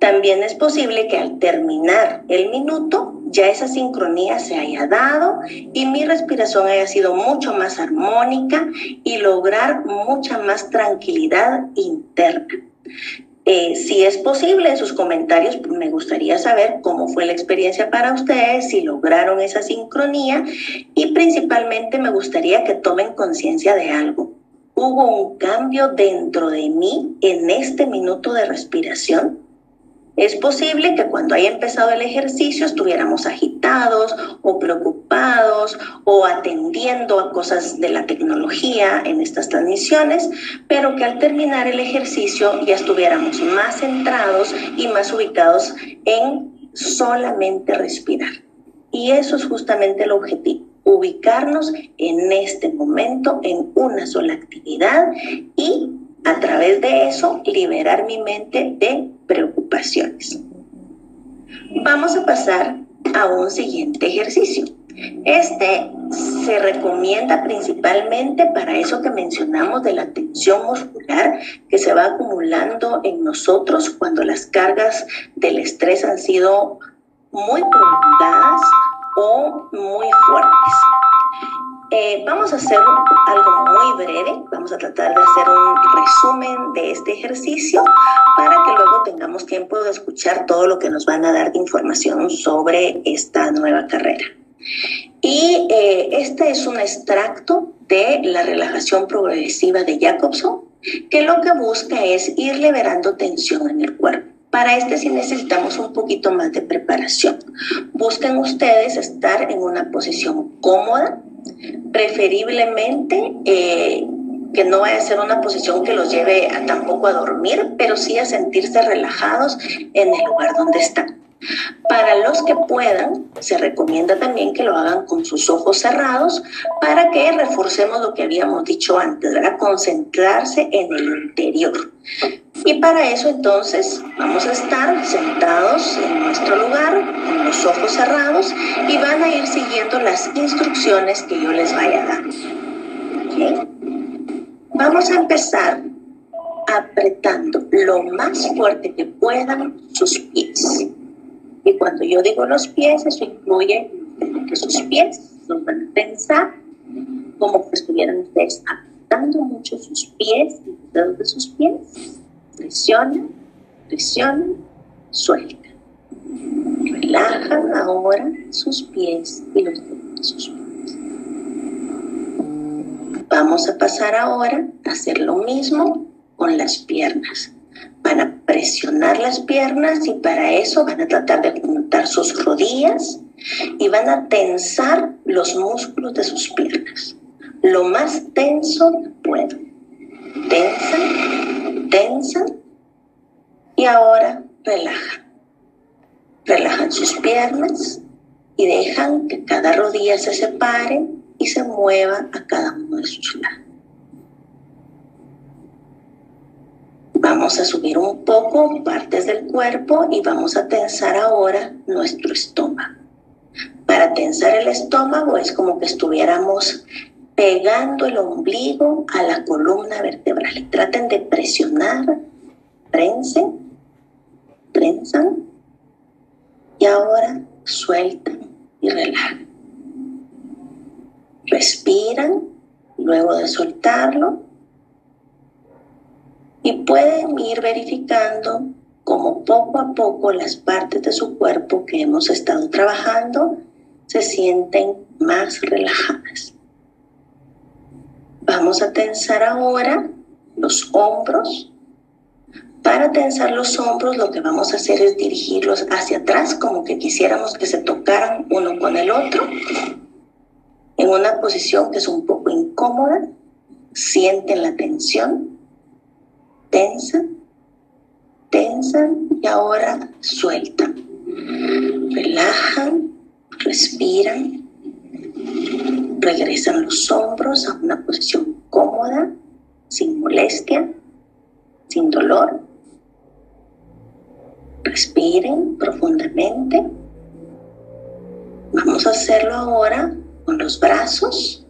También 0.01 0.43
es 0.43 0.57
posible 0.57 1.07
que 1.07 1.19
al 1.19 1.39
terminar 1.39 2.25
el 2.27 2.51
minuto 2.51 3.22
ya 3.33 3.49
esa 3.49 3.67
sincronía 3.67 4.39
se 4.39 4.57
haya 4.57 4.87
dado 4.87 5.41
y 5.49 5.87
mi 5.87 6.05
respiración 6.05 6.69
haya 6.69 6.87
sido 6.87 7.15
mucho 7.15 7.55
más 7.55 7.81
armónica 7.81 8.69
y 9.03 9.19
lograr 9.19 9.85
mucha 9.85 10.39
más 10.39 10.71
tranquilidad 10.71 11.67
interna. 11.75 12.55
Eh, 13.45 13.75
si 13.75 14.05
es 14.05 14.19
posible, 14.19 14.69
en 14.69 14.77
sus 14.77 14.93
comentarios 14.93 15.61
me 15.69 15.91
gustaría 15.91 16.39
saber 16.39 16.77
cómo 16.81 17.09
fue 17.09 17.27
la 17.27 17.33
experiencia 17.33 17.91
para 17.91 18.13
ustedes, 18.13 18.69
si 18.69 18.83
lograron 18.83 19.41
esa 19.41 19.63
sincronía 19.63 20.45
y 20.95 21.13
principalmente 21.13 21.99
me 21.99 22.11
gustaría 22.11 22.63
que 22.63 22.75
tomen 22.75 23.15
conciencia 23.15 23.75
de 23.75 23.91
algo. 23.91 24.33
¿Hubo 24.75 25.23
un 25.23 25.39
cambio 25.39 25.89
dentro 25.89 26.51
de 26.51 26.69
mí 26.71 27.17
en 27.21 27.51
este 27.51 27.87
minuto 27.87 28.33
de 28.33 28.45
respiración? 28.45 29.41
Es 30.17 30.37
posible 30.37 30.95
que 30.95 31.07
cuando 31.07 31.35
haya 31.35 31.51
empezado 31.51 31.91
el 31.91 32.03
ejercicio 32.03 32.67
estuviéramos 32.67 33.25
agitados 33.25 34.15
o 34.43 34.59
preocupados 34.59 35.79
o 36.05 36.27
atendiendo 36.27 37.19
a 37.19 37.33
cosas 37.33 37.81
de 37.81 37.89
la 37.89 38.05
tecnología 38.07 39.03
en 39.07 39.23
estas 39.23 39.49
transmisiones, 39.49 40.29
pero 40.69 40.97
que 40.97 41.05
al 41.05 41.19
terminar 41.19 41.67
el 41.67 41.81
ejercicio 41.81 42.61
ya 42.67 42.75
estuviéramos 42.75 43.41
más 43.41 43.81
centrados 43.81 44.55
y 44.77 44.87
más 44.89 45.11
ubicados 45.15 45.75
en 46.05 46.71
solamente 46.75 47.75
respirar. 47.75 48.33
Y 48.91 49.13
eso 49.13 49.37
es 49.37 49.47
justamente 49.47 50.05
el 50.05 50.13
objetivo, 50.13 50.67
ubicarnos 50.85 51.73
en 51.97 52.33
este 52.33 52.71
momento 52.71 53.41
en 53.43 53.73
una 53.75 54.07
sola 54.07 54.35
actividad 54.35 55.11
y 55.57 56.02
a 56.25 56.41
través 56.41 56.81
de 56.81 57.09
eso 57.09 57.43
liberar 57.45 58.05
mi 58.07 58.19
mente 58.19 58.77
de 58.79 59.11
preocupaciones. 59.27 60.39
Vamos 61.85 62.17
a 62.17 62.25
pasar 62.25 62.77
a 63.15 63.27
un 63.27 63.51
siguiente 63.51 64.07
ejercicio. 64.07 64.67
Este 65.25 65.91
se 66.45 66.59
recomienda 66.59 67.43
principalmente 67.43 68.47
para 68.55 68.77
eso 68.77 69.01
que 69.01 69.11
mencionamos 69.11 69.83
de 69.83 69.95
la 69.95 70.07
tensión 70.07 70.67
muscular 70.67 71.41
que 71.69 71.79
se 71.79 71.95
va 71.95 72.05
acumulando 72.05 73.01
en 73.03 73.25
nosotros 73.25 73.91
cuando 73.91 74.23
las 74.23 74.47
cargas 74.47 75.07
del 75.35 75.59
estrés 75.59 76.05
han 76.05 76.19
sido 76.19 76.79
muy 77.31 77.63
prolongadas 77.63 78.61
o 79.17 79.69
muy 79.73 80.09
fuertes. 80.27 81.02
Eh, 81.95 82.23
vamos 82.25 82.51
a 82.55 82.57
hacer 82.57 82.79
algo 83.27 83.65
muy 83.67 84.07
breve, 84.07 84.43
vamos 84.51 84.73
a 84.73 84.79
tratar 84.79 85.15
de 85.15 85.23
hacer 85.23 85.47
un 85.47 85.75
resumen 85.95 86.73
de 86.73 86.91
este 86.93 87.13
ejercicio 87.13 87.85
para 88.35 88.57
que 88.65 88.73
luego 88.75 89.03
tengamos 89.05 89.45
tiempo 89.45 89.79
de 89.83 89.91
escuchar 89.91 90.47
todo 90.47 90.67
lo 90.67 90.79
que 90.79 90.89
nos 90.89 91.05
van 91.05 91.23
a 91.27 91.33
dar 91.35 91.53
de 91.53 91.59
información 91.59 92.31
sobre 92.31 93.03
esta 93.05 93.51
nueva 93.51 93.87
carrera. 93.89 94.25
Y 95.21 95.69
eh, 95.69 96.09
este 96.13 96.49
es 96.49 96.67
un 96.67 96.81
extracto 96.81 97.75
de 97.89 98.21
la 98.23 98.43
relajación 98.43 99.07
progresiva 99.07 99.83
de 99.83 99.99
Jacobson, 100.01 100.63
que 101.11 101.21
lo 101.21 101.43
que 101.43 101.53
busca 101.53 102.07
es 102.07 102.33
ir 102.39 102.57
liberando 102.57 103.19
tensión 103.19 103.69
en 103.69 103.83
el 103.83 103.99
cuerpo. 103.99 104.33
Para 104.49 104.79
este 104.79 104.97
sí 104.97 105.11
necesitamos 105.11 105.79
un 105.79 105.93
poquito 105.93 106.31
más 106.31 106.53
de 106.53 106.63
preparación. 106.63 107.39
Busquen 107.93 108.39
ustedes 108.39 108.97
estar 108.97 109.51
en 109.51 109.59
una 109.59 109.91
posición 109.91 110.57
cómoda, 110.61 111.23
preferiblemente 111.93 113.33
eh, 113.45 114.07
que 114.53 114.65
no 114.65 114.81
vaya 114.81 114.99
a 114.99 115.01
ser 115.01 115.21
una 115.21 115.41
posición 115.41 115.85
que 115.85 115.95
los 115.95 116.11
lleve 116.11 116.49
a, 116.49 116.67
tampoco 116.67 117.07
a 117.07 117.13
dormir, 117.13 117.75
pero 117.79 117.97
sí 117.97 118.19
a 118.19 118.25
sentirse 118.25 118.83
relajados 118.83 119.59
en 119.95 120.15
el 120.15 120.25
lugar 120.25 120.55
donde 120.57 120.79
están. 120.79 121.19
Para 121.89 122.17
los 122.17 122.43
que 122.45 122.55
puedan, 122.69 123.27
se 123.41 123.59
recomienda 123.59 124.19
también 124.19 124.55
que 124.55 124.63
lo 124.63 124.77
hagan 124.77 125.07
con 125.07 125.25
sus 125.25 125.51
ojos 125.51 125.79
cerrados 125.79 126.43
para 126.81 127.11
que 127.11 127.33
reforcemos 127.33 128.01
lo 128.01 128.15
que 128.15 128.23
habíamos 128.23 128.65
dicho 128.65 128.99
antes, 128.99 129.33
¿verdad? 129.33 129.59
Concentrarse 129.59 130.69
en 130.73 130.93
el 130.93 131.25
interior. 131.25 131.93
Y 132.65 132.75
para 132.81 133.11
eso 133.11 133.29
entonces 133.29 134.01
vamos 134.19 134.47
a 134.47 134.53
estar 134.53 135.05
sentados 135.05 135.99
en 135.99 136.21
nuestro 136.21 136.57
lugar, 136.57 136.95
con 137.27 137.45
los 137.45 137.65
ojos 137.67 137.91
cerrados, 137.91 138.55
y 138.89 138.97
van 138.99 139.23
a 139.23 139.29
ir 139.29 139.47
siguiendo 139.47 139.99
las 139.99 140.31
instrucciones 140.35 141.23
que 141.23 141.41
yo 141.41 141.51
les 141.53 141.75
vaya 141.75 142.05
a 142.05 142.07
dar. 142.07 142.23
Vamos 144.75 145.11
a 145.11 145.15
empezar 145.15 145.83
apretando 146.69 147.63
lo 147.71 148.03
más 148.05 148.49
fuerte 148.57 148.95
que 148.95 149.07
puedan 149.07 149.81
sus 149.93 150.19
pies. 150.19 150.89
Y 151.65 151.79
cuando 151.79 152.05
yo 152.05 152.23
digo 152.23 152.45
los 152.47 152.69
pies, 152.69 153.07
eso 153.07 153.25
incluye 153.25 153.91
que 154.49 154.57
sus 154.57 154.83
pies 154.83 155.33
los 155.49 155.65
van 155.65 155.89
a 155.89 155.95
pensar 155.95 156.55
como 157.39 157.69
que 157.69 157.75
estuvieran 157.75 158.19
ustedes 158.19 158.63
apretando 158.67 159.41
mucho 159.43 159.79
sus 159.79 160.07
pies 160.19 160.61
los 160.67 160.93
dedos 160.93 161.19
de 161.19 161.25
sus 161.25 161.49
pies. 161.49 162.21
Presiona, 162.57 163.27
presiona, 163.89 164.47
suelta. 165.11 165.69
Relajan 166.85 167.75
ahora 167.75 168.33
sus 168.51 168.83
pies 168.83 169.43
y 169.55 169.63
los 169.63 169.81
dedos 169.81 170.17
de 170.17 170.25
sus 170.25 170.49
pies. 170.49 170.97
Vamos 173.29 173.69
a 173.69 173.79
pasar 173.79 174.15
ahora 174.15 174.69
a 174.85 174.91
hacer 174.91 175.19
lo 175.19 175.37
mismo 175.37 176.07
con 176.37 176.57
las 176.59 176.79
piernas. 176.79 177.53
Van 178.03 178.21
a 178.21 178.41
presionar 178.47 179.19
las 179.19 179.41
piernas 179.41 180.07
y 180.07 180.15
para 180.15 180.53
eso 180.53 180.85
van 180.85 181.01
a 181.01 181.09
tratar 181.09 181.43
de 181.43 181.61
juntar 181.61 182.07
sus 182.07 182.45
rodillas 182.45 183.21
y 183.79 183.89
van 183.89 184.09
a 184.09 184.29
tensar 184.29 185.13
los 185.25 185.55
músculos 185.55 186.15
de 186.15 186.25
sus 186.25 186.51
piernas. 186.51 187.17
Lo 187.63 187.85
más 187.85 188.23
tenso 188.35 188.93
que 189.03 189.09
puedan. 189.23 189.73
Tensan, 190.49 191.89
tensan 191.91 192.47
y 193.77 193.85
ahora 193.85 194.43
relajan. 194.65 195.25
Relajan 196.45 196.91
sus 196.91 197.15
piernas 197.19 198.01
y 198.57 198.67
dejan 198.67 199.29
que 199.29 199.45
cada 199.45 199.73
rodilla 199.73 200.19
se 200.19 200.35
separe 200.35 201.07
y 201.39 201.47
se 201.47 201.63
mueva 201.63 202.29
a 202.33 202.47
cada 202.47 202.73
uno 202.73 202.97
de 202.97 203.07
sus 203.07 203.37
lados. 203.37 203.72
Vamos 207.23 207.61
a 207.61 207.65
subir 207.65 207.97
un 207.99 208.25
poco 208.25 208.83
partes 208.83 209.27
del 209.27 209.47
cuerpo 209.47 210.09
y 210.11 210.21
vamos 210.23 210.57
a 210.57 210.67
tensar 210.67 211.17
ahora 211.17 211.73
nuestro 211.87 212.33
estómago. 212.33 212.97
Para 213.87 214.13
tensar 214.13 214.57
el 214.57 214.67
estómago 214.67 215.37
es 215.37 215.53
como 215.53 215.79
que 215.79 215.87
estuviéramos 215.87 216.85
pegando 217.37 218.07
el 218.07 218.19
ombligo 218.19 219.07
a 219.15 219.23
la 219.23 219.45
columna 219.45 220.03
vertebral. 220.03 220.69
Traten 220.69 221.07
de 221.07 221.21
presionar, 221.21 222.19
prensen, 222.91 223.71
prensan 224.73 225.45
y 226.81 226.87
ahora 226.87 227.41
sueltan 227.63 228.41
y 228.81 228.91
relajan. 228.91 229.47
Respiran, 231.47 232.49
luego 232.99 233.37
de 233.37 233.47
soltarlo, 233.47 234.43
y 236.63 236.73
pueden 236.85 237.39
ir 237.39 237.61
verificando 237.61 238.63
cómo 239.05 239.45
poco 239.45 239.79
a 239.79 239.95
poco 239.95 240.33
las 240.33 240.57
partes 240.57 241.03
de 241.03 241.13
su 241.13 241.37
cuerpo 241.37 241.85
que 241.87 242.03
hemos 242.03 242.31
estado 242.31 242.71
trabajando 242.71 243.59
se 244.07 244.23
sienten 244.23 244.97
más 245.19 245.61
relajadas. 245.63 246.55
Vamos 248.43 248.83
a 248.83 248.93
tensar 248.93 249.43
ahora 249.43 250.09
los 250.57 250.91
hombros. 250.93 251.71
Para 252.83 253.13
tensar 253.13 253.53
los 253.53 253.79
hombros 253.79 254.17
lo 254.17 254.31
que 254.31 254.41
vamos 254.41 254.73
a 254.73 254.77
hacer 254.77 255.01
es 255.01 255.17
dirigirlos 255.17 255.87
hacia 255.91 256.19
atrás 256.19 256.55
como 256.55 256.83
que 256.85 256.99
quisiéramos 256.99 257.55
que 257.55 257.67
se 257.67 257.79
tocaran 257.79 258.47
uno 258.51 258.79
con 258.79 258.97
el 258.97 259.11
otro 259.11 259.47
en 260.97 261.09
una 261.09 261.41
posición 261.41 261.91
que 261.91 261.99
es 261.99 262.09
un 262.09 262.27
poco 262.27 262.51
incómoda. 262.51 263.29
Sienten 263.95 264.63
la 264.63 264.75
tensión 264.75 265.52
tensan, 266.73 267.37
tensan 268.51 269.29
y 269.41 269.47
ahora 269.47 270.09
sueltan. 270.21 271.07
Relajan, 272.11 273.13
respiran, 273.59 274.69
regresan 276.19 276.85
los 276.85 277.11
hombros 277.11 277.69
a 277.69 277.75
una 277.75 278.05
posición 278.05 278.57
cómoda, 278.71 279.31
sin 279.89 280.19
molestia, 280.21 280.91
sin 281.89 282.11
dolor. 282.11 282.61
Respiren 284.83 285.77
profundamente. 285.77 286.85
Vamos 288.73 289.07
a 289.07 289.11
hacerlo 289.11 289.55
ahora 289.55 290.15
con 290.47 290.57
los 290.59 290.81
brazos. 290.81 291.67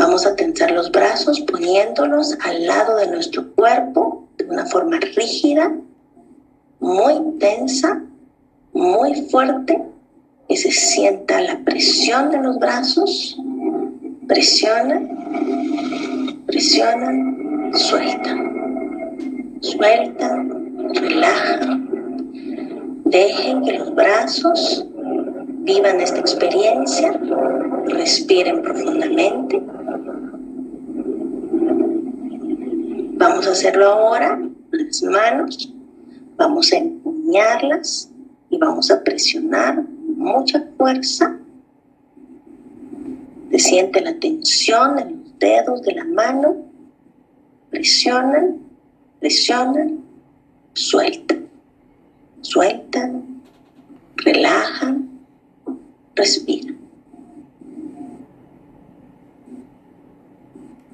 Vamos 0.00 0.24
a 0.24 0.34
tensar 0.34 0.70
los 0.70 0.90
brazos 0.90 1.42
poniéndolos 1.42 2.34
al 2.42 2.66
lado 2.66 2.96
de 2.96 3.08
nuestro 3.08 3.52
cuerpo 3.52 4.26
de 4.38 4.46
una 4.46 4.64
forma 4.64 4.98
rígida, 4.98 5.76
muy 6.80 7.38
tensa, 7.38 8.02
muy 8.72 9.28
fuerte, 9.28 9.78
que 10.48 10.56
se 10.56 10.70
sienta 10.70 11.42
la 11.42 11.58
presión 11.58 12.30
de 12.30 12.38
los 12.38 12.58
brazos. 12.58 13.38
Presiona, 14.26 15.02
presiona, 16.46 17.74
suelta, 17.74 18.36
suelta, 19.60 20.44
relaja. 20.94 21.78
Dejen 23.04 23.62
que 23.64 23.72
los 23.74 23.94
brazos 23.94 24.86
vivan 25.58 26.00
esta 26.00 26.20
experiencia, 26.20 27.20
respiren 27.92 28.62
profundamente. 28.62 29.62
Vamos 33.20 33.46
a 33.46 33.50
hacerlo 33.52 33.86
ahora, 33.86 34.40
las 34.70 35.02
manos, 35.02 35.72
vamos 36.36 36.72
a 36.72 36.78
empuñarlas 36.78 38.10
y 38.48 38.58
vamos 38.58 38.90
a 38.90 39.02
presionar 39.02 39.84
mucha 40.16 40.64
fuerza. 40.76 41.38
Se 43.50 43.58
siente 43.58 44.00
la 44.00 44.18
tensión 44.18 44.98
en 44.98 45.20
los 45.22 45.38
dedos 45.38 45.82
de 45.82 45.94
la 45.94 46.04
mano. 46.04 46.56
Presionan, 47.70 48.58
presionan, 49.18 50.00
sueltan, 50.72 51.46
sueltan, 52.40 53.42
relajan, 54.16 55.08
respiran. 56.14 56.79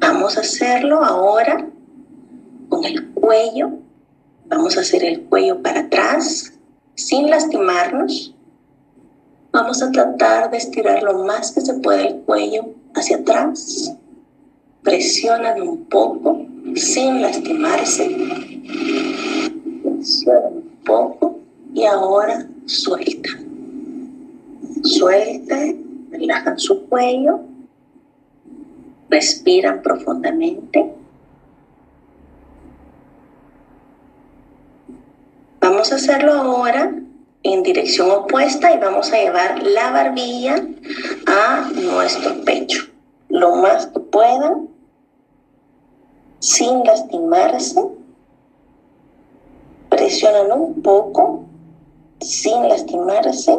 Vamos 0.09 0.37
a 0.37 0.41
hacerlo 0.43 1.05
ahora 1.05 1.69
con 2.69 2.85
el 2.85 3.09
cuello. 3.09 3.71
Vamos 4.47 4.79
a 4.79 4.83
hacer 4.83 5.03
el 5.03 5.23
cuello 5.23 5.61
para 5.63 5.81
atrás 5.81 6.53
sin 6.95 7.29
lastimarnos. 7.29 8.33
Vamos 9.51 9.83
a 9.83 9.91
tratar 9.91 10.49
de 10.53 10.59
estirar 10.59 11.03
lo 11.03 11.25
más 11.25 11.51
que 11.51 11.61
se 11.61 11.75
pueda 11.75 12.07
el 12.07 12.21
cuello 12.21 12.67
hacia 12.95 13.17
atrás. 13.17 13.97
Presionan 14.85 15.61
un 15.61 15.87
poco 15.87 16.47
sin 16.77 17.21
lastimarse. 17.21 18.07
Presionan 19.83 20.55
un 20.55 20.79
poco 20.85 21.41
y 21.75 21.85
ahora 21.85 22.47
sueltan. 22.67 23.45
Sueltan, 24.85 26.09
relajan 26.13 26.61
su 26.61 26.87
cuello, 26.87 27.41
respiran 29.09 29.83
profundamente. 29.83 30.93
Vamos 35.61 35.93
a 35.93 35.97
hacerlo 35.97 36.33
ahora 36.33 36.93
en 37.43 37.63
dirección 37.63 38.11
opuesta 38.11 38.73
y 38.73 38.79
vamos 38.79 39.13
a 39.13 39.19
llevar 39.19 39.63
la 39.63 39.91
barbilla 39.91 40.57
a 41.27 41.71
nuestro 41.75 42.45
pecho. 42.45 42.85
Lo 43.29 43.57
más 43.57 43.87
que 43.87 44.01
puedan, 44.01 44.69
sin 46.39 46.85
lastimarse. 46.85 47.81
Presionan 49.89 50.53
un 50.53 50.83
poco, 50.83 51.45
sin 52.21 52.69
lastimarse. 52.69 53.59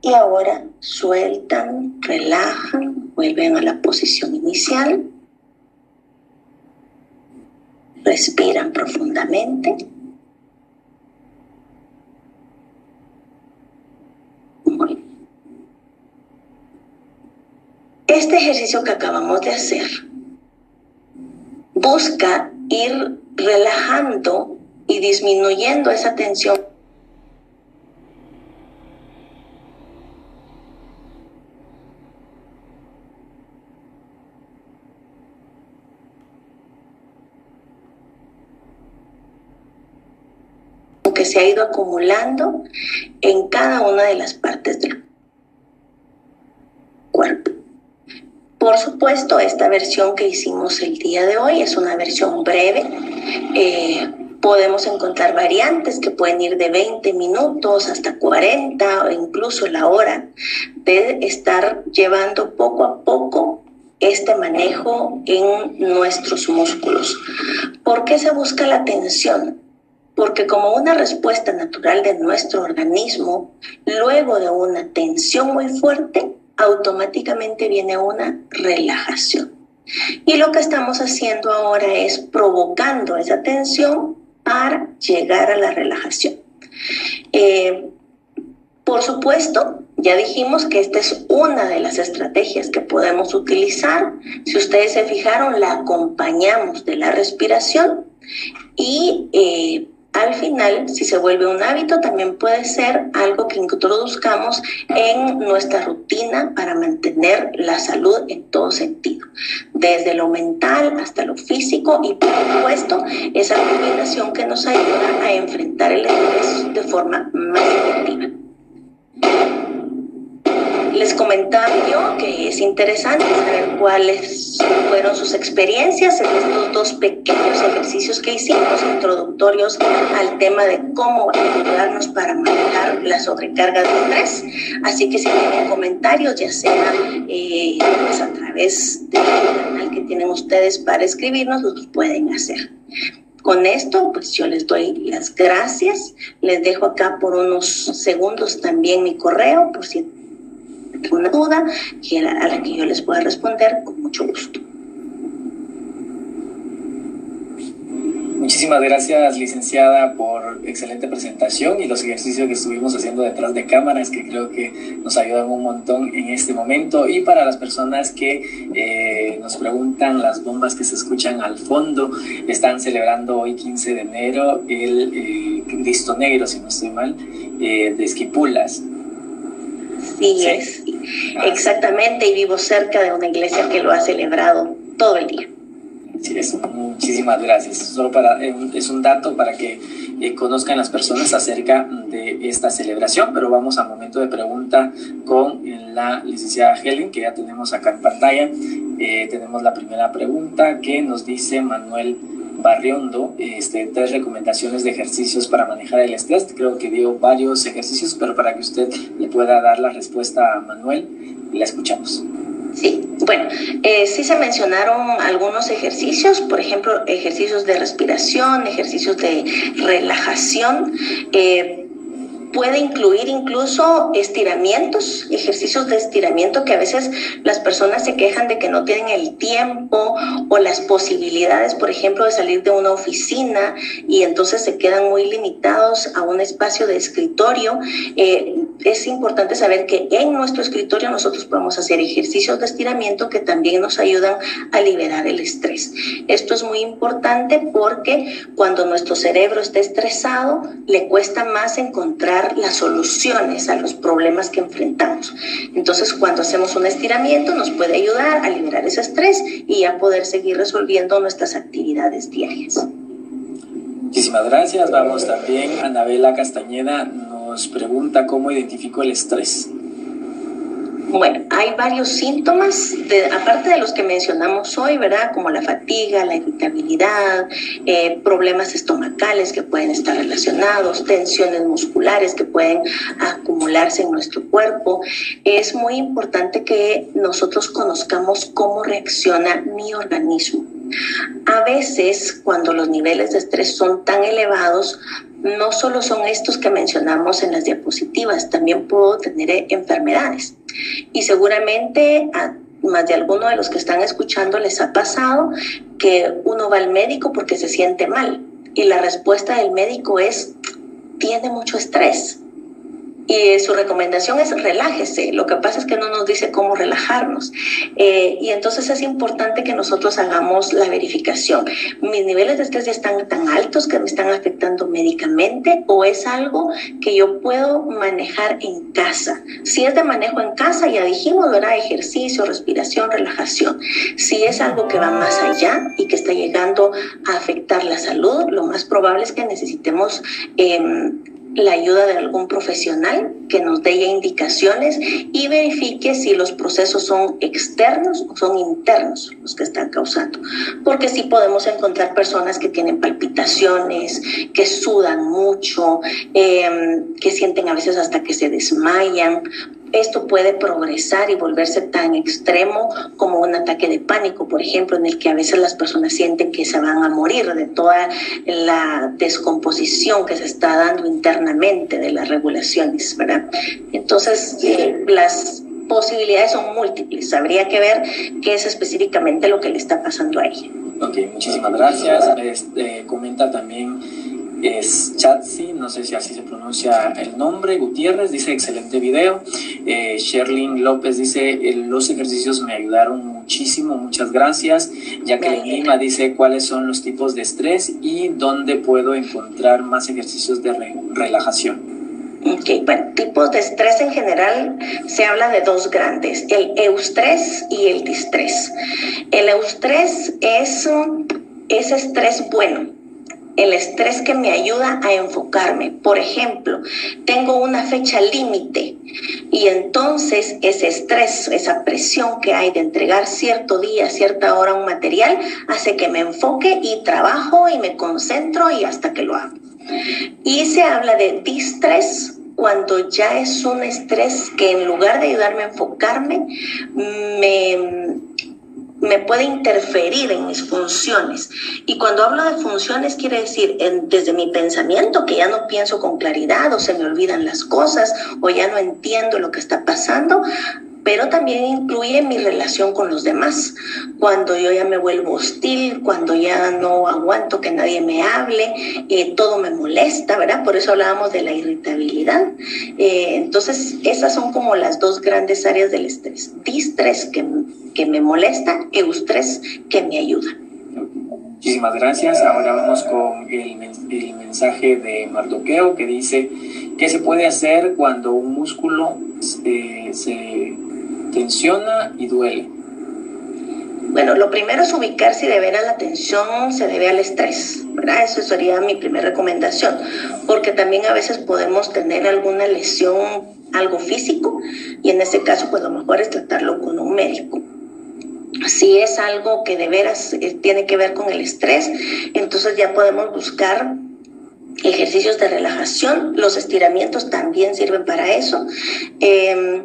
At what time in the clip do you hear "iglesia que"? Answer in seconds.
183.28-183.82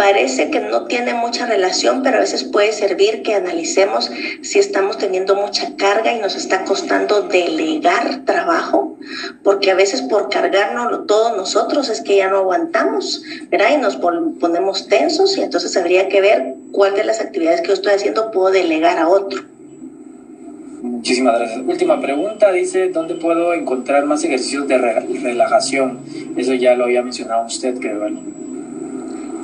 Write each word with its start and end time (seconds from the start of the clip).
parece 0.00 0.48
que 0.50 0.60
no 0.60 0.86
tiene 0.86 1.12
mucha 1.12 1.44
relación, 1.44 2.02
pero 2.02 2.16
a 2.16 2.20
veces 2.20 2.42
puede 2.44 2.72
servir 2.72 3.20
que 3.20 3.34
analicemos 3.34 4.10
si 4.40 4.58
estamos 4.58 4.96
teniendo 4.96 5.36
mucha 5.36 5.76
carga 5.76 6.10
y 6.14 6.20
nos 6.20 6.36
está 6.36 6.64
costando 6.64 7.20
delegar 7.28 8.24
trabajo, 8.24 8.96
porque 9.42 9.70
a 9.70 9.74
veces 9.74 10.00
por 10.00 10.30
cargarnos 10.30 11.06
todo 11.06 11.36
nosotros 11.36 11.90
es 11.90 12.00
que 12.00 12.16
ya 12.16 12.30
no 12.30 12.38
aguantamos, 12.38 13.22
¿verdad? 13.50 13.74
Y 13.74 13.76
nos 13.76 13.96
ponemos 13.96 14.88
tensos 14.88 15.36
y 15.36 15.42
entonces 15.42 15.76
habría 15.76 16.08
que 16.08 16.22
ver 16.22 16.54
cuál 16.72 16.94
de 16.94 17.04
las 17.04 17.20
actividades 17.20 17.60
que 17.60 17.66
yo 17.66 17.74
estoy 17.74 17.92
haciendo 17.92 18.30
puedo 18.30 18.50
delegar 18.50 18.96
a 18.96 19.06
otro. 19.06 19.42
Muchísimas 20.80 21.38
gracias. 21.38 21.60
Última 21.66 22.00
pregunta, 22.00 22.50
dice, 22.52 22.88
¿dónde 22.88 23.16
puedo 23.16 23.52
encontrar 23.52 24.06
más 24.06 24.24
ejercicios 24.24 24.66
de 24.66 24.78
relajación? 24.78 26.00
Eso 26.38 26.54
ya 26.54 26.74
lo 26.74 26.84
había 26.84 27.02
mencionado 27.02 27.44
usted, 27.44 27.76
creo. 27.78 28.08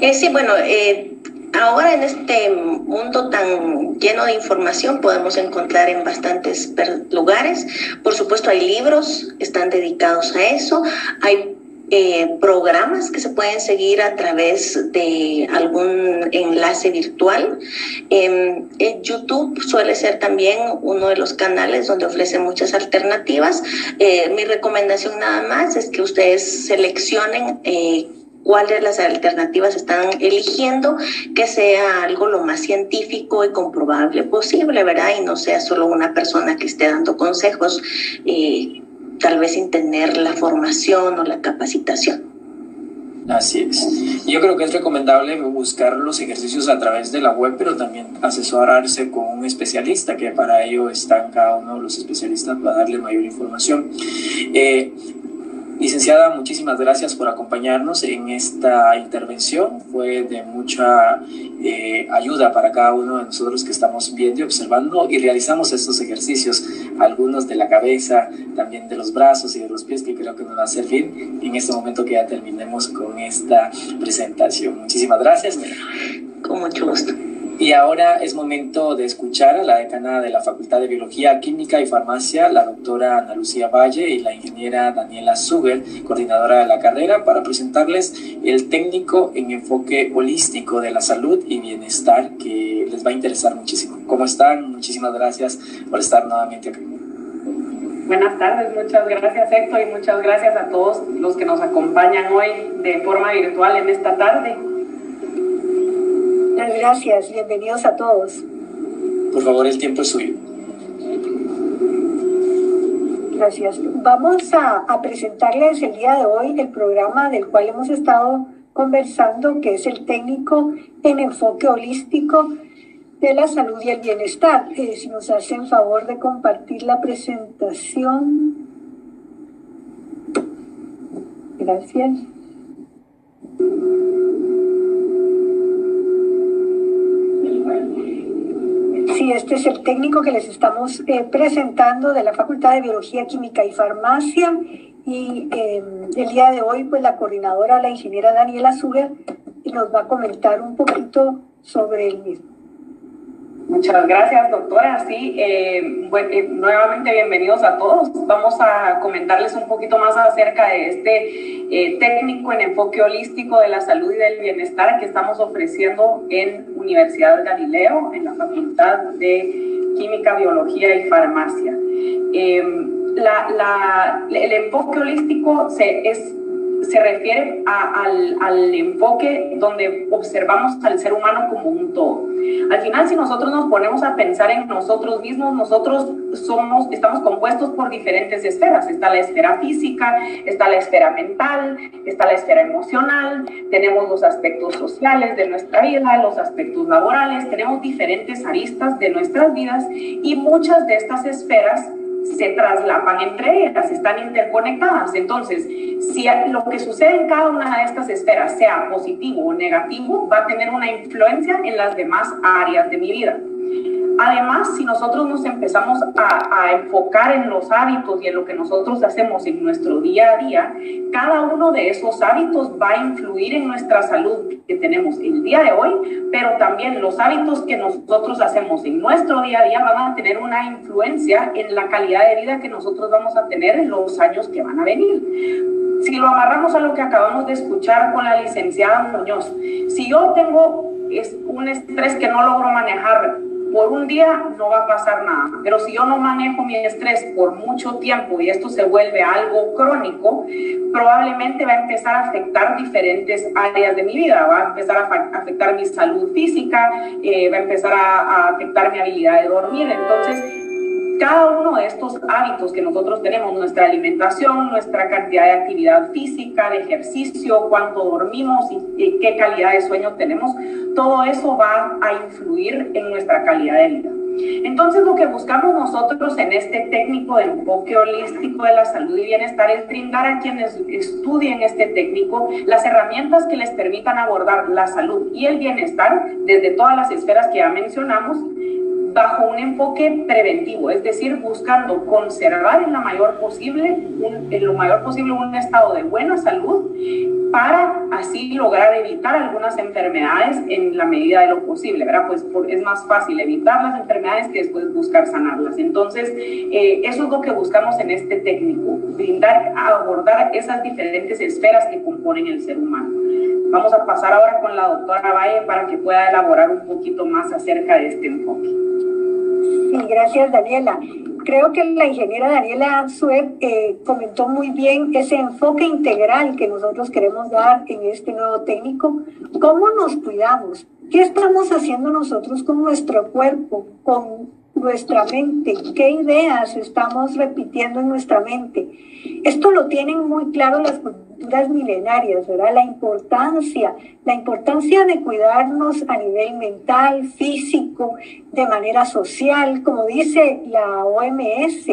Eh, 0.00 0.12
sí, 0.12 0.28
bueno, 0.28 0.52
eh, 0.58 1.12
ahora 1.58 1.94
en 1.94 2.02
este 2.02 2.50
mundo 2.50 3.30
tan 3.30 3.98
lleno 3.98 4.26
de 4.26 4.34
información 4.34 5.00
podemos 5.00 5.36
encontrar 5.38 5.88
en 5.88 6.04
bastantes 6.04 6.72
lugares. 7.10 7.66
Por 8.02 8.14
supuesto, 8.14 8.50
hay 8.50 8.60
libros, 8.60 9.28
están 9.38 9.70
dedicados 9.70 10.36
a 10.36 10.44
eso. 10.48 10.82
Hay 11.22 11.56
eh, 11.90 12.36
programas 12.40 13.10
que 13.10 13.20
se 13.20 13.30
pueden 13.30 13.60
seguir 13.60 14.02
a 14.02 14.16
través 14.16 14.92
de 14.92 15.48
algún 15.50 16.28
enlace 16.32 16.90
virtual. 16.90 17.58
en 18.10 18.68
YouTube 19.02 19.62
suele 19.62 19.94
ser 19.94 20.18
también 20.18 20.58
uno 20.82 21.08
de 21.08 21.16
los 21.16 21.32
canales 21.32 21.86
donde 21.86 22.04
ofrece 22.04 22.38
muchas 22.38 22.74
alternativas. 22.74 23.62
mi 24.34 24.44
recomendación 24.44 25.18
nada 25.20 25.48
más 25.48 25.76
es 25.76 25.88
que 25.88 26.02
ustedes 26.02 26.66
seleccionen 26.66 27.60
cuáles 28.46 28.80
las 28.80 29.00
alternativas 29.00 29.74
están 29.74 30.08
eligiendo, 30.20 30.96
que 31.34 31.48
sea 31.48 32.04
algo 32.04 32.28
lo 32.28 32.44
más 32.44 32.60
científico 32.60 33.44
y 33.44 33.50
comprobable 33.50 34.22
posible, 34.22 34.84
¿verdad? 34.84 35.08
Y 35.20 35.24
no 35.24 35.34
sea 35.34 35.60
solo 35.60 35.86
una 35.86 36.14
persona 36.14 36.56
que 36.56 36.66
esté 36.66 36.86
dando 36.86 37.16
consejos, 37.16 37.82
eh, 38.24 38.82
tal 39.18 39.40
vez 39.40 39.54
sin 39.54 39.72
tener 39.72 40.16
la 40.16 40.32
formación 40.34 41.18
o 41.18 41.24
la 41.24 41.40
capacitación. 41.40 42.22
Así 43.28 43.66
es. 43.68 44.24
Yo 44.26 44.40
creo 44.40 44.56
que 44.56 44.62
es 44.62 44.72
recomendable 44.72 45.40
buscar 45.40 45.96
los 45.96 46.20
ejercicios 46.20 46.68
a 46.68 46.78
través 46.78 47.10
de 47.10 47.20
la 47.20 47.32
web, 47.32 47.56
pero 47.58 47.76
también 47.76 48.06
asesorarse 48.22 49.10
con 49.10 49.26
un 49.26 49.44
especialista, 49.44 50.16
que 50.16 50.30
para 50.30 50.62
ello 50.62 50.88
están 50.88 51.32
cada 51.32 51.56
uno 51.56 51.74
de 51.74 51.82
los 51.82 51.98
especialistas 51.98 52.56
para 52.62 52.76
darle 52.76 52.98
mayor 52.98 53.24
información. 53.24 53.90
Eh, 54.54 54.92
Licenciada, 55.78 56.34
muchísimas 56.34 56.78
gracias 56.78 57.14
por 57.14 57.28
acompañarnos 57.28 58.02
en 58.02 58.30
esta 58.30 58.96
intervención. 58.96 59.82
Fue 59.92 60.22
de 60.22 60.42
mucha 60.42 61.20
eh, 61.62 62.08
ayuda 62.10 62.50
para 62.52 62.72
cada 62.72 62.94
uno 62.94 63.18
de 63.18 63.24
nosotros 63.24 63.62
que 63.62 63.72
estamos 63.72 64.14
viendo 64.14 64.40
y 64.40 64.44
observando 64.44 65.06
y 65.10 65.18
realizamos 65.18 65.72
estos 65.72 66.00
ejercicios, 66.00 66.64
algunos 66.98 67.46
de 67.46 67.56
la 67.56 67.68
cabeza, 67.68 68.30
también 68.54 68.88
de 68.88 68.96
los 68.96 69.12
brazos 69.12 69.54
y 69.54 69.60
de 69.60 69.68
los 69.68 69.84
pies, 69.84 70.02
que 70.02 70.14
creo 70.14 70.34
que 70.34 70.44
nos 70.44 70.56
va 70.56 70.64
a 70.64 70.66
servir 70.66 71.12
en 71.42 71.54
este 71.54 71.72
momento 71.72 72.06
que 72.06 72.12
ya 72.12 72.26
terminemos 72.26 72.88
con 72.88 73.18
esta 73.18 73.70
presentación. 74.00 74.78
Muchísimas 74.80 75.20
gracias. 75.20 75.58
Con 76.42 76.60
mucho 76.60 76.86
gusto. 76.86 77.12
Y 77.58 77.72
ahora 77.72 78.16
es 78.16 78.34
momento 78.34 78.96
de 78.96 79.06
escuchar 79.06 79.56
a 79.56 79.62
la 79.62 79.78
decana 79.78 80.20
de 80.20 80.28
la 80.28 80.42
Facultad 80.42 80.78
de 80.78 80.88
Biología, 80.88 81.40
Química 81.40 81.80
y 81.80 81.86
Farmacia, 81.86 82.50
la 82.50 82.64
doctora 82.64 83.16
Ana 83.16 83.34
Lucía 83.34 83.68
Valle 83.68 84.10
y 84.10 84.18
la 84.18 84.34
ingeniera 84.34 84.92
Daniela 84.92 85.36
Suger, 85.36 85.82
coordinadora 86.04 86.58
de 86.58 86.66
la 86.66 86.80
carrera, 86.80 87.24
para 87.24 87.42
presentarles 87.42 88.14
el 88.44 88.68
técnico 88.68 89.32
en 89.34 89.52
enfoque 89.52 90.12
holístico 90.14 90.82
de 90.82 90.90
la 90.90 91.00
salud 91.00 91.42
y 91.46 91.60
bienestar 91.60 92.32
que 92.32 92.86
les 92.90 93.04
va 93.04 93.10
a 93.10 93.14
interesar 93.14 93.54
muchísimo. 93.54 94.00
¿Cómo 94.06 94.26
están? 94.26 94.70
Muchísimas 94.70 95.14
gracias 95.14 95.58
por 95.88 96.00
estar 96.00 96.26
nuevamente 96.26 96.68
aquí. 96.68 96.80
Buenas 98.06 98.38
tardes, 98.38 98.76
muchas 98.76 99.08
gracias 99.08 99.50
Héctor 99.50 99.80
y 99.80 99.86
muchas 99.86 100.22
gracias 100.22 100.56
a 100.56 100.68
todos 100.68 101.02
los 101.08 101.36
que 101.36 101.46
nos 101.46 101.60
acompañan 101.60 102.32
hoy 102.32 102.48
de 102.82 103.00
forma 103.00 103.32
virtual 103.32 103.78
en 103.78 103.88
esta 103.88 104.16
tarde. 104.16 104.56
Muchas 106.56 106.78
gracias, 106.78 107.30
bienvenidos 107.30 107.84
a 107.84 107.96
todos. 107.96 108.42
Por 109.30 109.42
favor, 109.42 109.66
el 109.66 109.76
tiempo 109.76 110.00
es 110.00 110.08
suyo. 110.08 110.34
Gracias. 113.34 113.78
Vamos 114.02 114.54
a, 114.54 114.78
a, 114.88 115.02
presentarles 115.02 115.82
el 115.82 115.92
día 115.96 116.14
de 116.14 116.24
hoy 116.24 116.58
el 116.58 116.68
programa 116.68 117.28
del 117.28 117.48
cual 117.48 117.68
hemos 117.68 117.90
estado 117.90 118.46
conversando, 118.72 119.60
que 119.60 119.74
es 119.74 119.86
el 119.86 120.06
técnico 120.06 120.72
en 121.02 121.18
enfoque 121.18 121.68
holístico 121.68 122.48
de 123.20 123.34
la 123.34 123.48
salud 123.48 123.78
y 123.82 123.90
el 123.90 124.00
bienestar. 124.00 124.68
Eh, 124.76 124.96
si 124.96 125.08
nos 125.08 125.28
hacen 125.28 125.66
favor 125.66 126.06
de 126.06 126.18
compartir 126.18 126.84
la 126.84 127.02
presentación. 127.02 128.66
Gracias. 131.58 132.12
Sí, 139.16 139.32
este 139.32 139.54
es 139.54 139.64
el 139.64 139.82
técnico 139.82 140.20
que 140.20 140.30
les 140.30 140.46
estamos 140.46 141.02
eh, 141.06 141.24
presentando 141.24 142.12
de 142.12 142.22
la 142.22 142.34
Facultad 142.34 142.74
de 142.74 142.82
Biología, 142.82 143.26
Química 143.26 143.64
y 143.64 143.72
Farmacia. 143.72 144.52
Y 145.06 145.48
eh, 145.52 145.82
el 146.16 146.28
día 146.28 146.50
de 146.50 146.60
hoy, 146.60 146.84
pues 146.84 147.00
la 147.00 147.16
coordinadora, 147.16 147.80
la 147.80 147.88
ingeniera 147.88 148.34
Daniela 148.34 148.74
Zuger, 148.74 149.12
nos 149.64 149.94
va 149.94 150.00
a 150.00 150.08
comentar 150.08 150.60
un 150.60 150.76
poquito 150.76 151.40
sobre 151.62 152.08
el 152.08 152.18
mismo. 152.18 152.55
Muchas 153.68 154.06
gracias, 154.06 154.50
doctora. 154.50 155.04
Sí, 155.08 155.34
eh, 155.38 155.78
eh, 155.78 156.48
nuevamente 156.48 157.10
bienvenidos 157.10 157.64
a 157.64 157.78
todos. 157.78 158.10
Vamos 158.26 158.54
a 158.60 159.00
comentarles 159.00 159.56
un 159.56 159.66
poquito 159.66 159.98
más 159.98 160.16
acerca 160.16 160.68
de 160.68 160.90
este 160.90 161.66
eh, 161.70 161.96
técnico 161.98 162.52
en 162.52 162.60
enfoque 162.60 163.02
holístico 163.02 163.58
de 163.58 163.68
la 163.68 163.80
salud 163.80 164.12
y 164.12 164.16
del 164.16 164.38
bienestar 164.38 165.00
que 165.00 165.06
estamos 165.06 165.40
ofreciendo 165.40 166.24
en 166.30 166.66
Universidad 166.76 167.44
Galileo, 167.44 168.12
en 168.14 168.24
la 168.24 168.34
Facultad 168.34 168.98
de 169.14 169.40
Química, 169.96 170.36
Biología 170.36 170.94
y 170.94 171.08
Farmacia. 171.08 171.76
El 172.32 172.92
enfoque 174.52 175.00
holístico 175.00 175.70
se, 175.70 176.08
es 176.08 176.32
se 176.90 177.00
refiere 177.00 177.62
al, 177.66 178.36
al, 178.40 178.74
enfoque 178.74 179.56
donde 179.56 180.08
observamos 180.10 180.82
al 180.84 180.98
ser 180.98 181.12
humano 181.12 181.48
como 181.50 181.70
un 181.70 181.92
todo. 181.92 182.26
Al 182.70 182.80
final, 182.80 183.08
si 183.08 183.16
nosotros 183.16 183.50
nos 183.50 183.68
ponemos 183.70 184.02
a 184.02 184.16
pensar 184.16 184.50
en 184.50 184.66
nosotros 184.66 185.20
mismos, 185.20 185.54
nosotros 185.54 186.10
somos, 186.34 186.88
estamos 186.90 187.20
compuestos 187.20 187.70
por 187.70 187.90
diferentes 187.90 188.44
esferas. 188.44 188.88
Está 188.88 189.10
la 189.10 189.20
esfera 189.20 189.58
física, 189.58 190.16
está 190.44 190.68
la 190.68 190.76
esfera 190.76 191.10
mental, 191.10 191.78
está 192.04 192.26
la 192.26 192.32
esfera 192.32 192.62
emocional, 192.62 193.46
tenemos 193.70 194.08
los 194.08 194.22
aspectos 194.22 194.74
sociales 194.74 195.36
de 195.36 195.48
nuestra 195.48 195.82
vida, 195.82 196.22
los 196.22 196.38
aspectos 196.38 196.86
laborales, 196.88 197.48
tenemos 197.50 197.80
diferentes 197.82 198.44
aristas 198.44 198.98
de 198.98 199.10
nuestras 199.10 199.54
vidas 199.54 199.84
y 199.90 200.36
muchas 200.36 200.86
de 200.86 200.96
estas 200.96 201.24
esferas 201.24 201.88
se 202.36 202.50
traslapan 202.50 203.20
entre 203.20 203.66
ellas, 203.66 203.90
están 203.90 204.18
interconectadas. 204.18 205.14
Entonces, 205.14 205.64
si 205.64 206.26
lo 206.50 206.64
que 206.64 206.78
sucede 206.78 207.22
en 207.22 207.28
cada 207.28 207.50
una 207.50 207.78
de 207.78 207.84
estas 207.84 208.08
esferas, 208.08 208.58
sea 208.58 208.88
positivo 208.90 209.46
o 209.46 209.54
negativo, 209.54 210.28
va 210.28 210.38
a 210.38 210.46
tener 210.46 210.70
una 210.70 210.90
influencia 210.90 211.60
en 211.64 211.76
las 211.76 211.96
demás 211.96 212.32
áreas 212.42 212.90
de 212.90 212.98
mi 212.98 213.12
vida. 213.12 213.38
Además, 214.18 214.76
si 214.76 214.84
nosotros 214.84 215.28
nos 215.28 215.44
empezamos 215.44 215.98
a, 216.16 216.72
enfocar 216.72 217.32
en 217.32 217.50
los 217.50 217.70
hábitos 217.70 218.22
y 218.22 218.28
en 218.28 218.34
lo 218.34 218.44
que 218.44 218.54
nosotros 218.54 219.02
hacemos 219.02 219.46
en 219.46 219.62
nuestro 219.62 220.00
día 220.00 220.32
a 220.32 220.36
día, 220.38 220.74
cada 221.12 221.42
uno 221.42 221.70
de 221.72 221.90
esos 221.90 222.20
hábitos 222.22 222.72
va 222.80 222.90
a 222.90 222.96
influir 222.96 223.54
en 223.54 223.68
nuestra 223.68 224.02
salud 224.02 224.54
que 224.66 224.76
tenemos 224.76 225.18
el 225.18 225.42
día 225.42 225.62
de 225.62 225.72
hoy, 225.72 226.28
pero 226.32 226.56
también 226.58 227.00
los 227.00 227.18
hábitos 227.18 227.62
que 227.62 227.76
nosotros 227.76 228.40
hacemos 228.40 228.84
en 228.84 229.00
nuestro 229.00 229.42
día 229.42 229.60
a 229.60 229.64
día 229.64 229.80
van 229.80 230.12
a 230.12 230.14
tener 230.14 230.38
una 230.38 230.66
influencia 230.66 231.52
en 231.54 231.74
la 231.74 231.88
calidad 231.88 232.26
de 232.28 232.40
vida 232.40 232.60
que 232.60 232.68
nosotros 232.68 233.10
vamos 233.10 233.36
a 233.36 233.46
tener 233.48 233.78
en 233.78 233.90
los 233.90 234.18
años 234.18 234.48
que 234.48 234.62
van 234.62 234.80
a 234.80 234.84
venir. 234.84 235.22
Si 236.02 236.16
lo 236.16 236.28
amarramos 236.28 236.74
a 236.74 236.80
lo 236.80 236.94
que 236.94 237.02
acabamos 237.02 237.46
de 237.46 237.54
escuchar 237.54 238.12
con 238.12 238.24
la 238.24 238.40
licenciada 238.40 239.10
Muñoz, 239.12 239.52
si 239.88 240.08
yo 240.08 240.32
tengo 240.34 240.92
un 241.46 241.68
estrés 241.68 242.16
que 242.16 242.28
no 242.28 242.42
logro 242.42 242.70
manejar 242.70 243.38
por 243.76 243.92
un 243.92 244.08
día 244.08 244.42
no 244.56 244.70
va 244.70 244.84
a 244.84 244.86
pasar 244.86 245.22
nada, 245.24 245.50
pero 245.62 245.78
si 245.80 245.92
yo 245.92 246.06
no 246.06 246.16
manejo 246.16 246.64
mi 246.64 246.76
estrés 246.76 247.22
por 247.36 247.56
mucho 247.56 247.96
tiempo 247.96 248.40
y 248.40 248.48
esto 248.48 248.70
se 248.70 248.84
vuelve 248.84 249.22
algo 249.22 249.74
crónico, 249.74 250.46
probablemente 250.90 251.66
va 251.66 251.72
a 251.72 251.80
empezar 251.82 252.14
a 252.14 252.20
afectar 252.28 252.78
diferentes 252.78 253.46
áreas 253.54 253.94
de 253.94 254.02
mi 254.04 254.14
vida, 254.14 254.46
va 254.46 254.58
a 254.60 254.64
empezar 254.68 254.96
a 254.96 255.38
afectar 255.38 255.74
mi 255.74 255.84
salud 255.84 256.32
física, 256.32 256.90
eh, 257.22 257.50
va 257.50 257.58
a 257.58 257.60
empezar 257.60 257.92
a, 257.92 258.20
a 258.20 258.48
afectar 258.48 258.90
mi 258.92 258.98
habilidad 258.98 259.42
de 259.42 259.48
dormir, 259.48 259.90
entonces 259.90 260.65
cada 261.18 261.58
uno 261.58 261.76
de 261.76 261.86
estos 261.86 262.20
hábitos 262.28 262.72
que 262.72 262.82
nosotros 262.82 263.22
tenemos, 263.22 263.52
nuestra 263.52 263.86
alimentación, 263.86 264.70
nuestra 264.70 265.08
cantidad 265.08 265.44
de 265.44 265.50
actividad 265.52 266.10
física, 266.12 266.70
de 266.70 266.78
ejercicio, 266.78 267.68
cuánto 267.68 268.04
dormimos 268.04 268.66
y, 268.96 269.18
qué 269.20 269.36
calidad 269.36 269.72
de 269.72 269.82
sueño 269.82 270.14
tenemos, 270.14 270.52
todo 270.94 271.24
eso 271.24 271.56
va 271.56 271.98
a 272.00 272.24
influir 272.24 272.90
en 272.94 273.10
nuestra 273.10 273.44
calidad 273.44 273.78
de 273.78 273.88
vida. 273.88 274.10
Entonces 274.38 275.02
lo 275.02 275.14
que 275.14 275.26
buscamos 275.26 275.74
nosotros 275.74 276.36
en 276.36 276.52
este 276.52 276.88
técnico 276.90 277.38
de 277.38 277.44
enfoque 277.44 277.96
holístico 277.96 278.64
de 278.64 278.74
la 278.74 278.84
salud 278.84 279.16
y 279.16 279.24
bienestar 279.24 279.70
es 279.70 279.88
brindar 279.88 280.26
a 280.26 280.40
quienes 280.40 280.78
estudien 280.88 281.62
este 281.62 281.86
técnico 281.86 282.50
las 282.66 282.84
herramientas 282.84 283.46
que 283.46 283.56
les 283.56 283.70
permitan 283.70 284.18
abordar 284.18 284.68
la 284.68 284.88
salud 284.88 285.30
y 285.32 285.46
el 285.46 285.58
bienestar 285.58 286.26
desde 286.40 286.72
todas 286.72 286.96
las 286.96 287.10
esferas 287.12 287.48
que 287.48 287.58
ya 287.58 287.70
mencionamos 287.70 288.36
bajo 289.16 289.46
un 289.46 289.58
enfoque 289.58 290.24
preventivo, 290.28 290.90
es 290.90 291.02
decir, 291.02 291.36
buscando 291.36 292.04
conservar 292.04 292.82
en, 292.82 292.92
la 292.92 293.00
mayor 293.00 293.40
posible, 293.40 294.06
en 294.50 294.66
lo 294.66 294.74
mayor 294.74 295.02
posible 295.04 295.32
un 295.32 295.54
estado 295.54 295.94
de 295.94 296.02
buena 296.02 296.36
salud 296.36 296.94
para 297.50 298.04
así 298.12 298.52
lograr 298.52 298.94
evitar 298.94 299.34
algunas 299.34 299.78
enfermedades 299.78 300.58
en 300.68 300.98
la 300.98 301.06
medida 301.06 301.40
de 301.40 301.46
lo 301.46 301.64
posible, 301.64 302.04
¿verdad? 302.04 302.26
Pues 302.26 302.44
es 302.68 302.82
más 302.82 303.06
fácil 303.06 303.40
evitar 303.40 303.82
las 303.82 304.00
enfermedades 304.00 304.48
que 304.48 304.64
después 304.64 304.92
buscar 304.92 305.26
sanarlas. 305.26 305.78
Entonces, 305.78 306.30
eh, 306.36 307.00
eso 307.04 307.24
es 307.24 307.30
lo 307.30 307.40
que 307.40 307.52
buscamos 307.52 307.98
en 307.98 308.10
este 308.10 308.40
técnico, 308.40 308.98
brindar, 309.16 309.72
abordar 309.74 310.50
esas 310.52 310.82
diferentes 310.82 311.40
esferas 311.40 311.86
que 311.86 312.02
componen 312.02 312.48
el 312.48 312.60
ser 312.60 312.76
humano. 312.76 313.08
Vamos 313.70 313.94
a 313.94 314.04
pasar 314.04 314.34
ahora 314.34 314.60
con 314.60 314.76
la 314.76 314.88
doctora 314.88 315.32
Valle 315.32 315.62
para 315.62 315.86
que 315.86 315.96
pueda 315.96 316.28
elaborar 316.28 316.68
un 316.68 316.86
poquito 316.86 317.24
más 317.24 317.50
acerca 317.50 317.96
de 317.96 318.08
este 318.08 318.26
enfoque. 318.26 318.86
Sí, 319.90 319.98
gracias 320.08 320.52
Daniela. 320.52 320.98
Creo 321.44 321.72
que 321.72 321.84
la 321.84 322.06
ingeniera 322.06 322.50
Daniela 322.50 322.98
Anzuet 322.98 323.56
eh, 323.60 323.98
comentó 324.04 324.48
muy 324.48 324.70
bien 324.70 325.14
ese 325.14 325.36
enfoque 325.36 325.84
integral 325.84 326.56
que 326.56 326.66
nosotros 326.66 327.10
queremos 327.10 327.50
dar 327.50 327.84
en 327.86 328.02
este 328.02 328.32
nuevo 328.32 328.62
técnico. 328.62 329.22
¿Cómo 329.60 329.90
nos 329.90 330.16
cuidamos? 330.16 330.86
¿Qué 331.10 331.22
estamos 331.22 331.70
haciendo 331.70 332.10
nosotros 332.10 332.64
con 332.64 332.82
nuestro 332.82 333.30
cuerpo, 333.30 333.86
con 334.02 334.50
nuestra 334.76 335.24
mente? 335.24 335.74
¿Qué 335.94 336.10
ideas 336.10 336.76
estamos 336.76 337.36
repitiendo 337.36 338.00
en 338.00 338.08
nuestra 338.08 338.40
mente? 338.40 338.86
Esto 339.44 339.70
lo 339.70 339.88
tienen 339.88 340.28
muy 340.28 340.52
claro 340.52 340.80
las 340.80 340.98
culturas 340.98 341.68
milenarias, 341.68 342.46
¿verdad? 342.46 342.74
La 342.74 342.84
importancia, 342.84 343.94
la 344.24 344.34
importancia 344.34 345.04
de 345.04 345.20
cuidarnos 345.22 346.04
a 346.08 346.18
nivel 346.18 346.56
mental, 346.58 347.24
físico, 347.24 348.16
de 348.52 348.66
manera 348.66 349.04
social, 349.04 349.82
como 349.82 350.06
dice 350.06 350.62
la 350.68 351.04
OMS. 351.04 351.86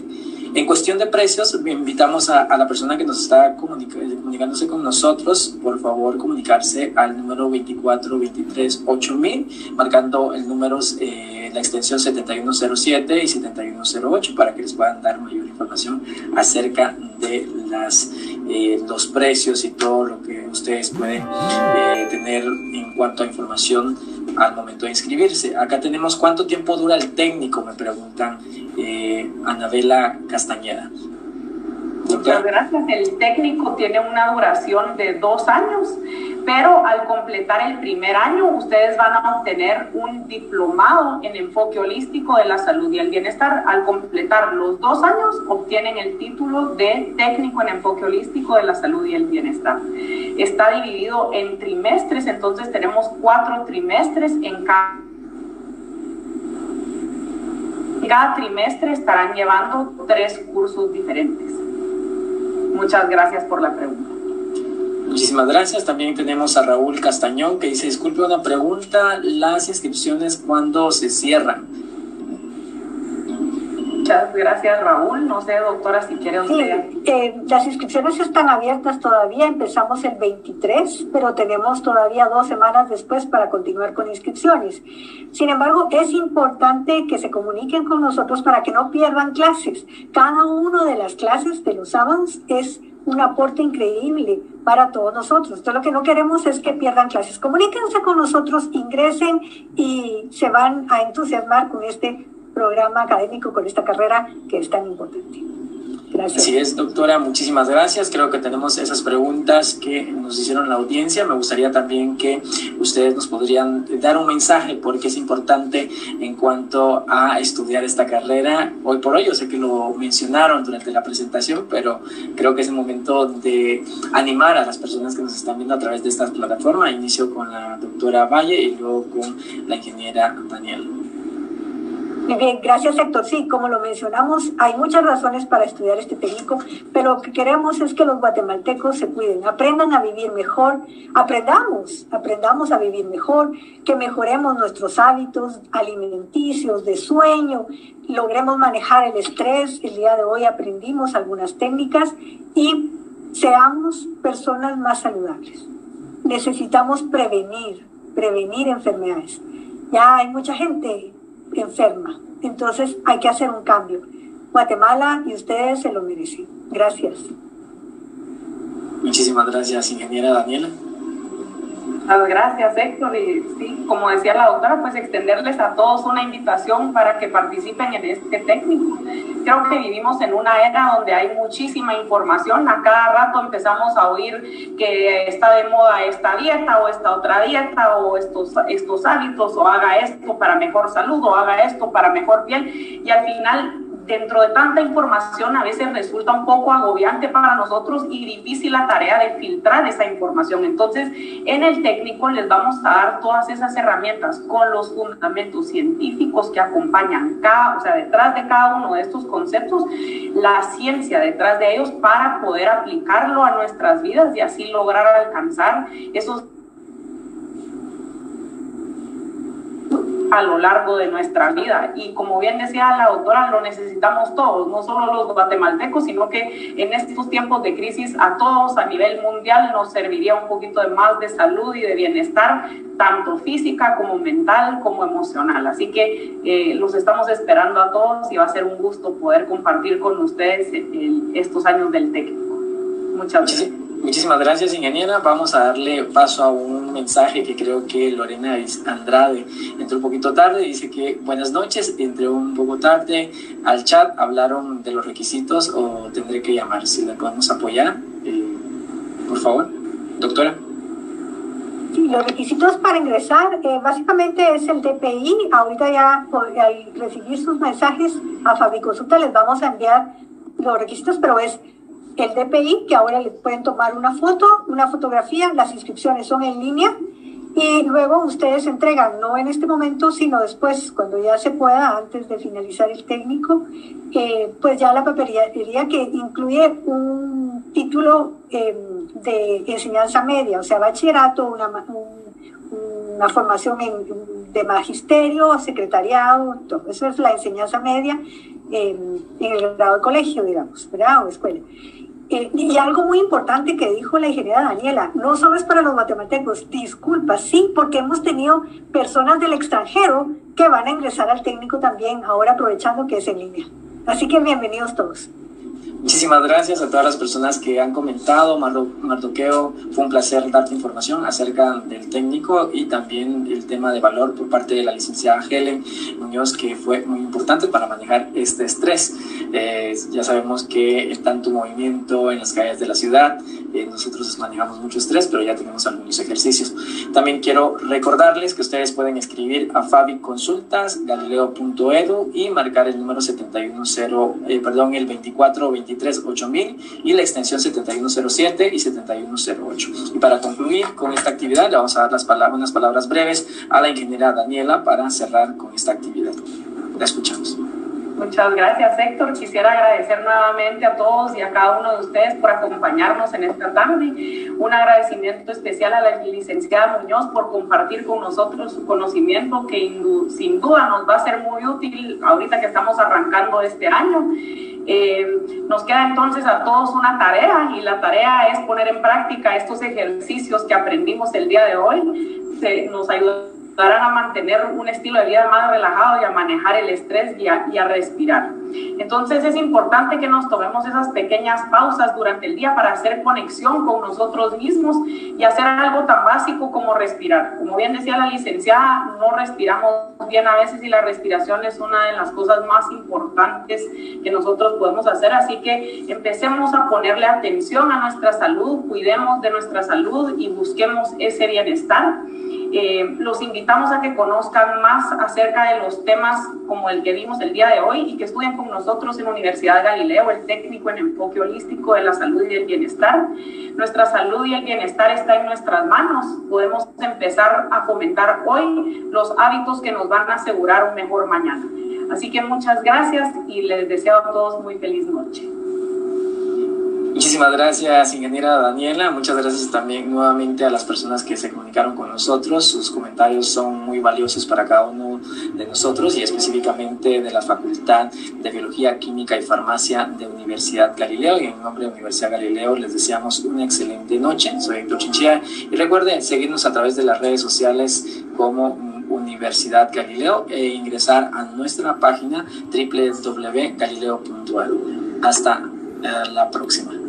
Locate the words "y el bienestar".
42.91-43.63, 49.05-49.79, 422.49-423.30, 424.45-425.09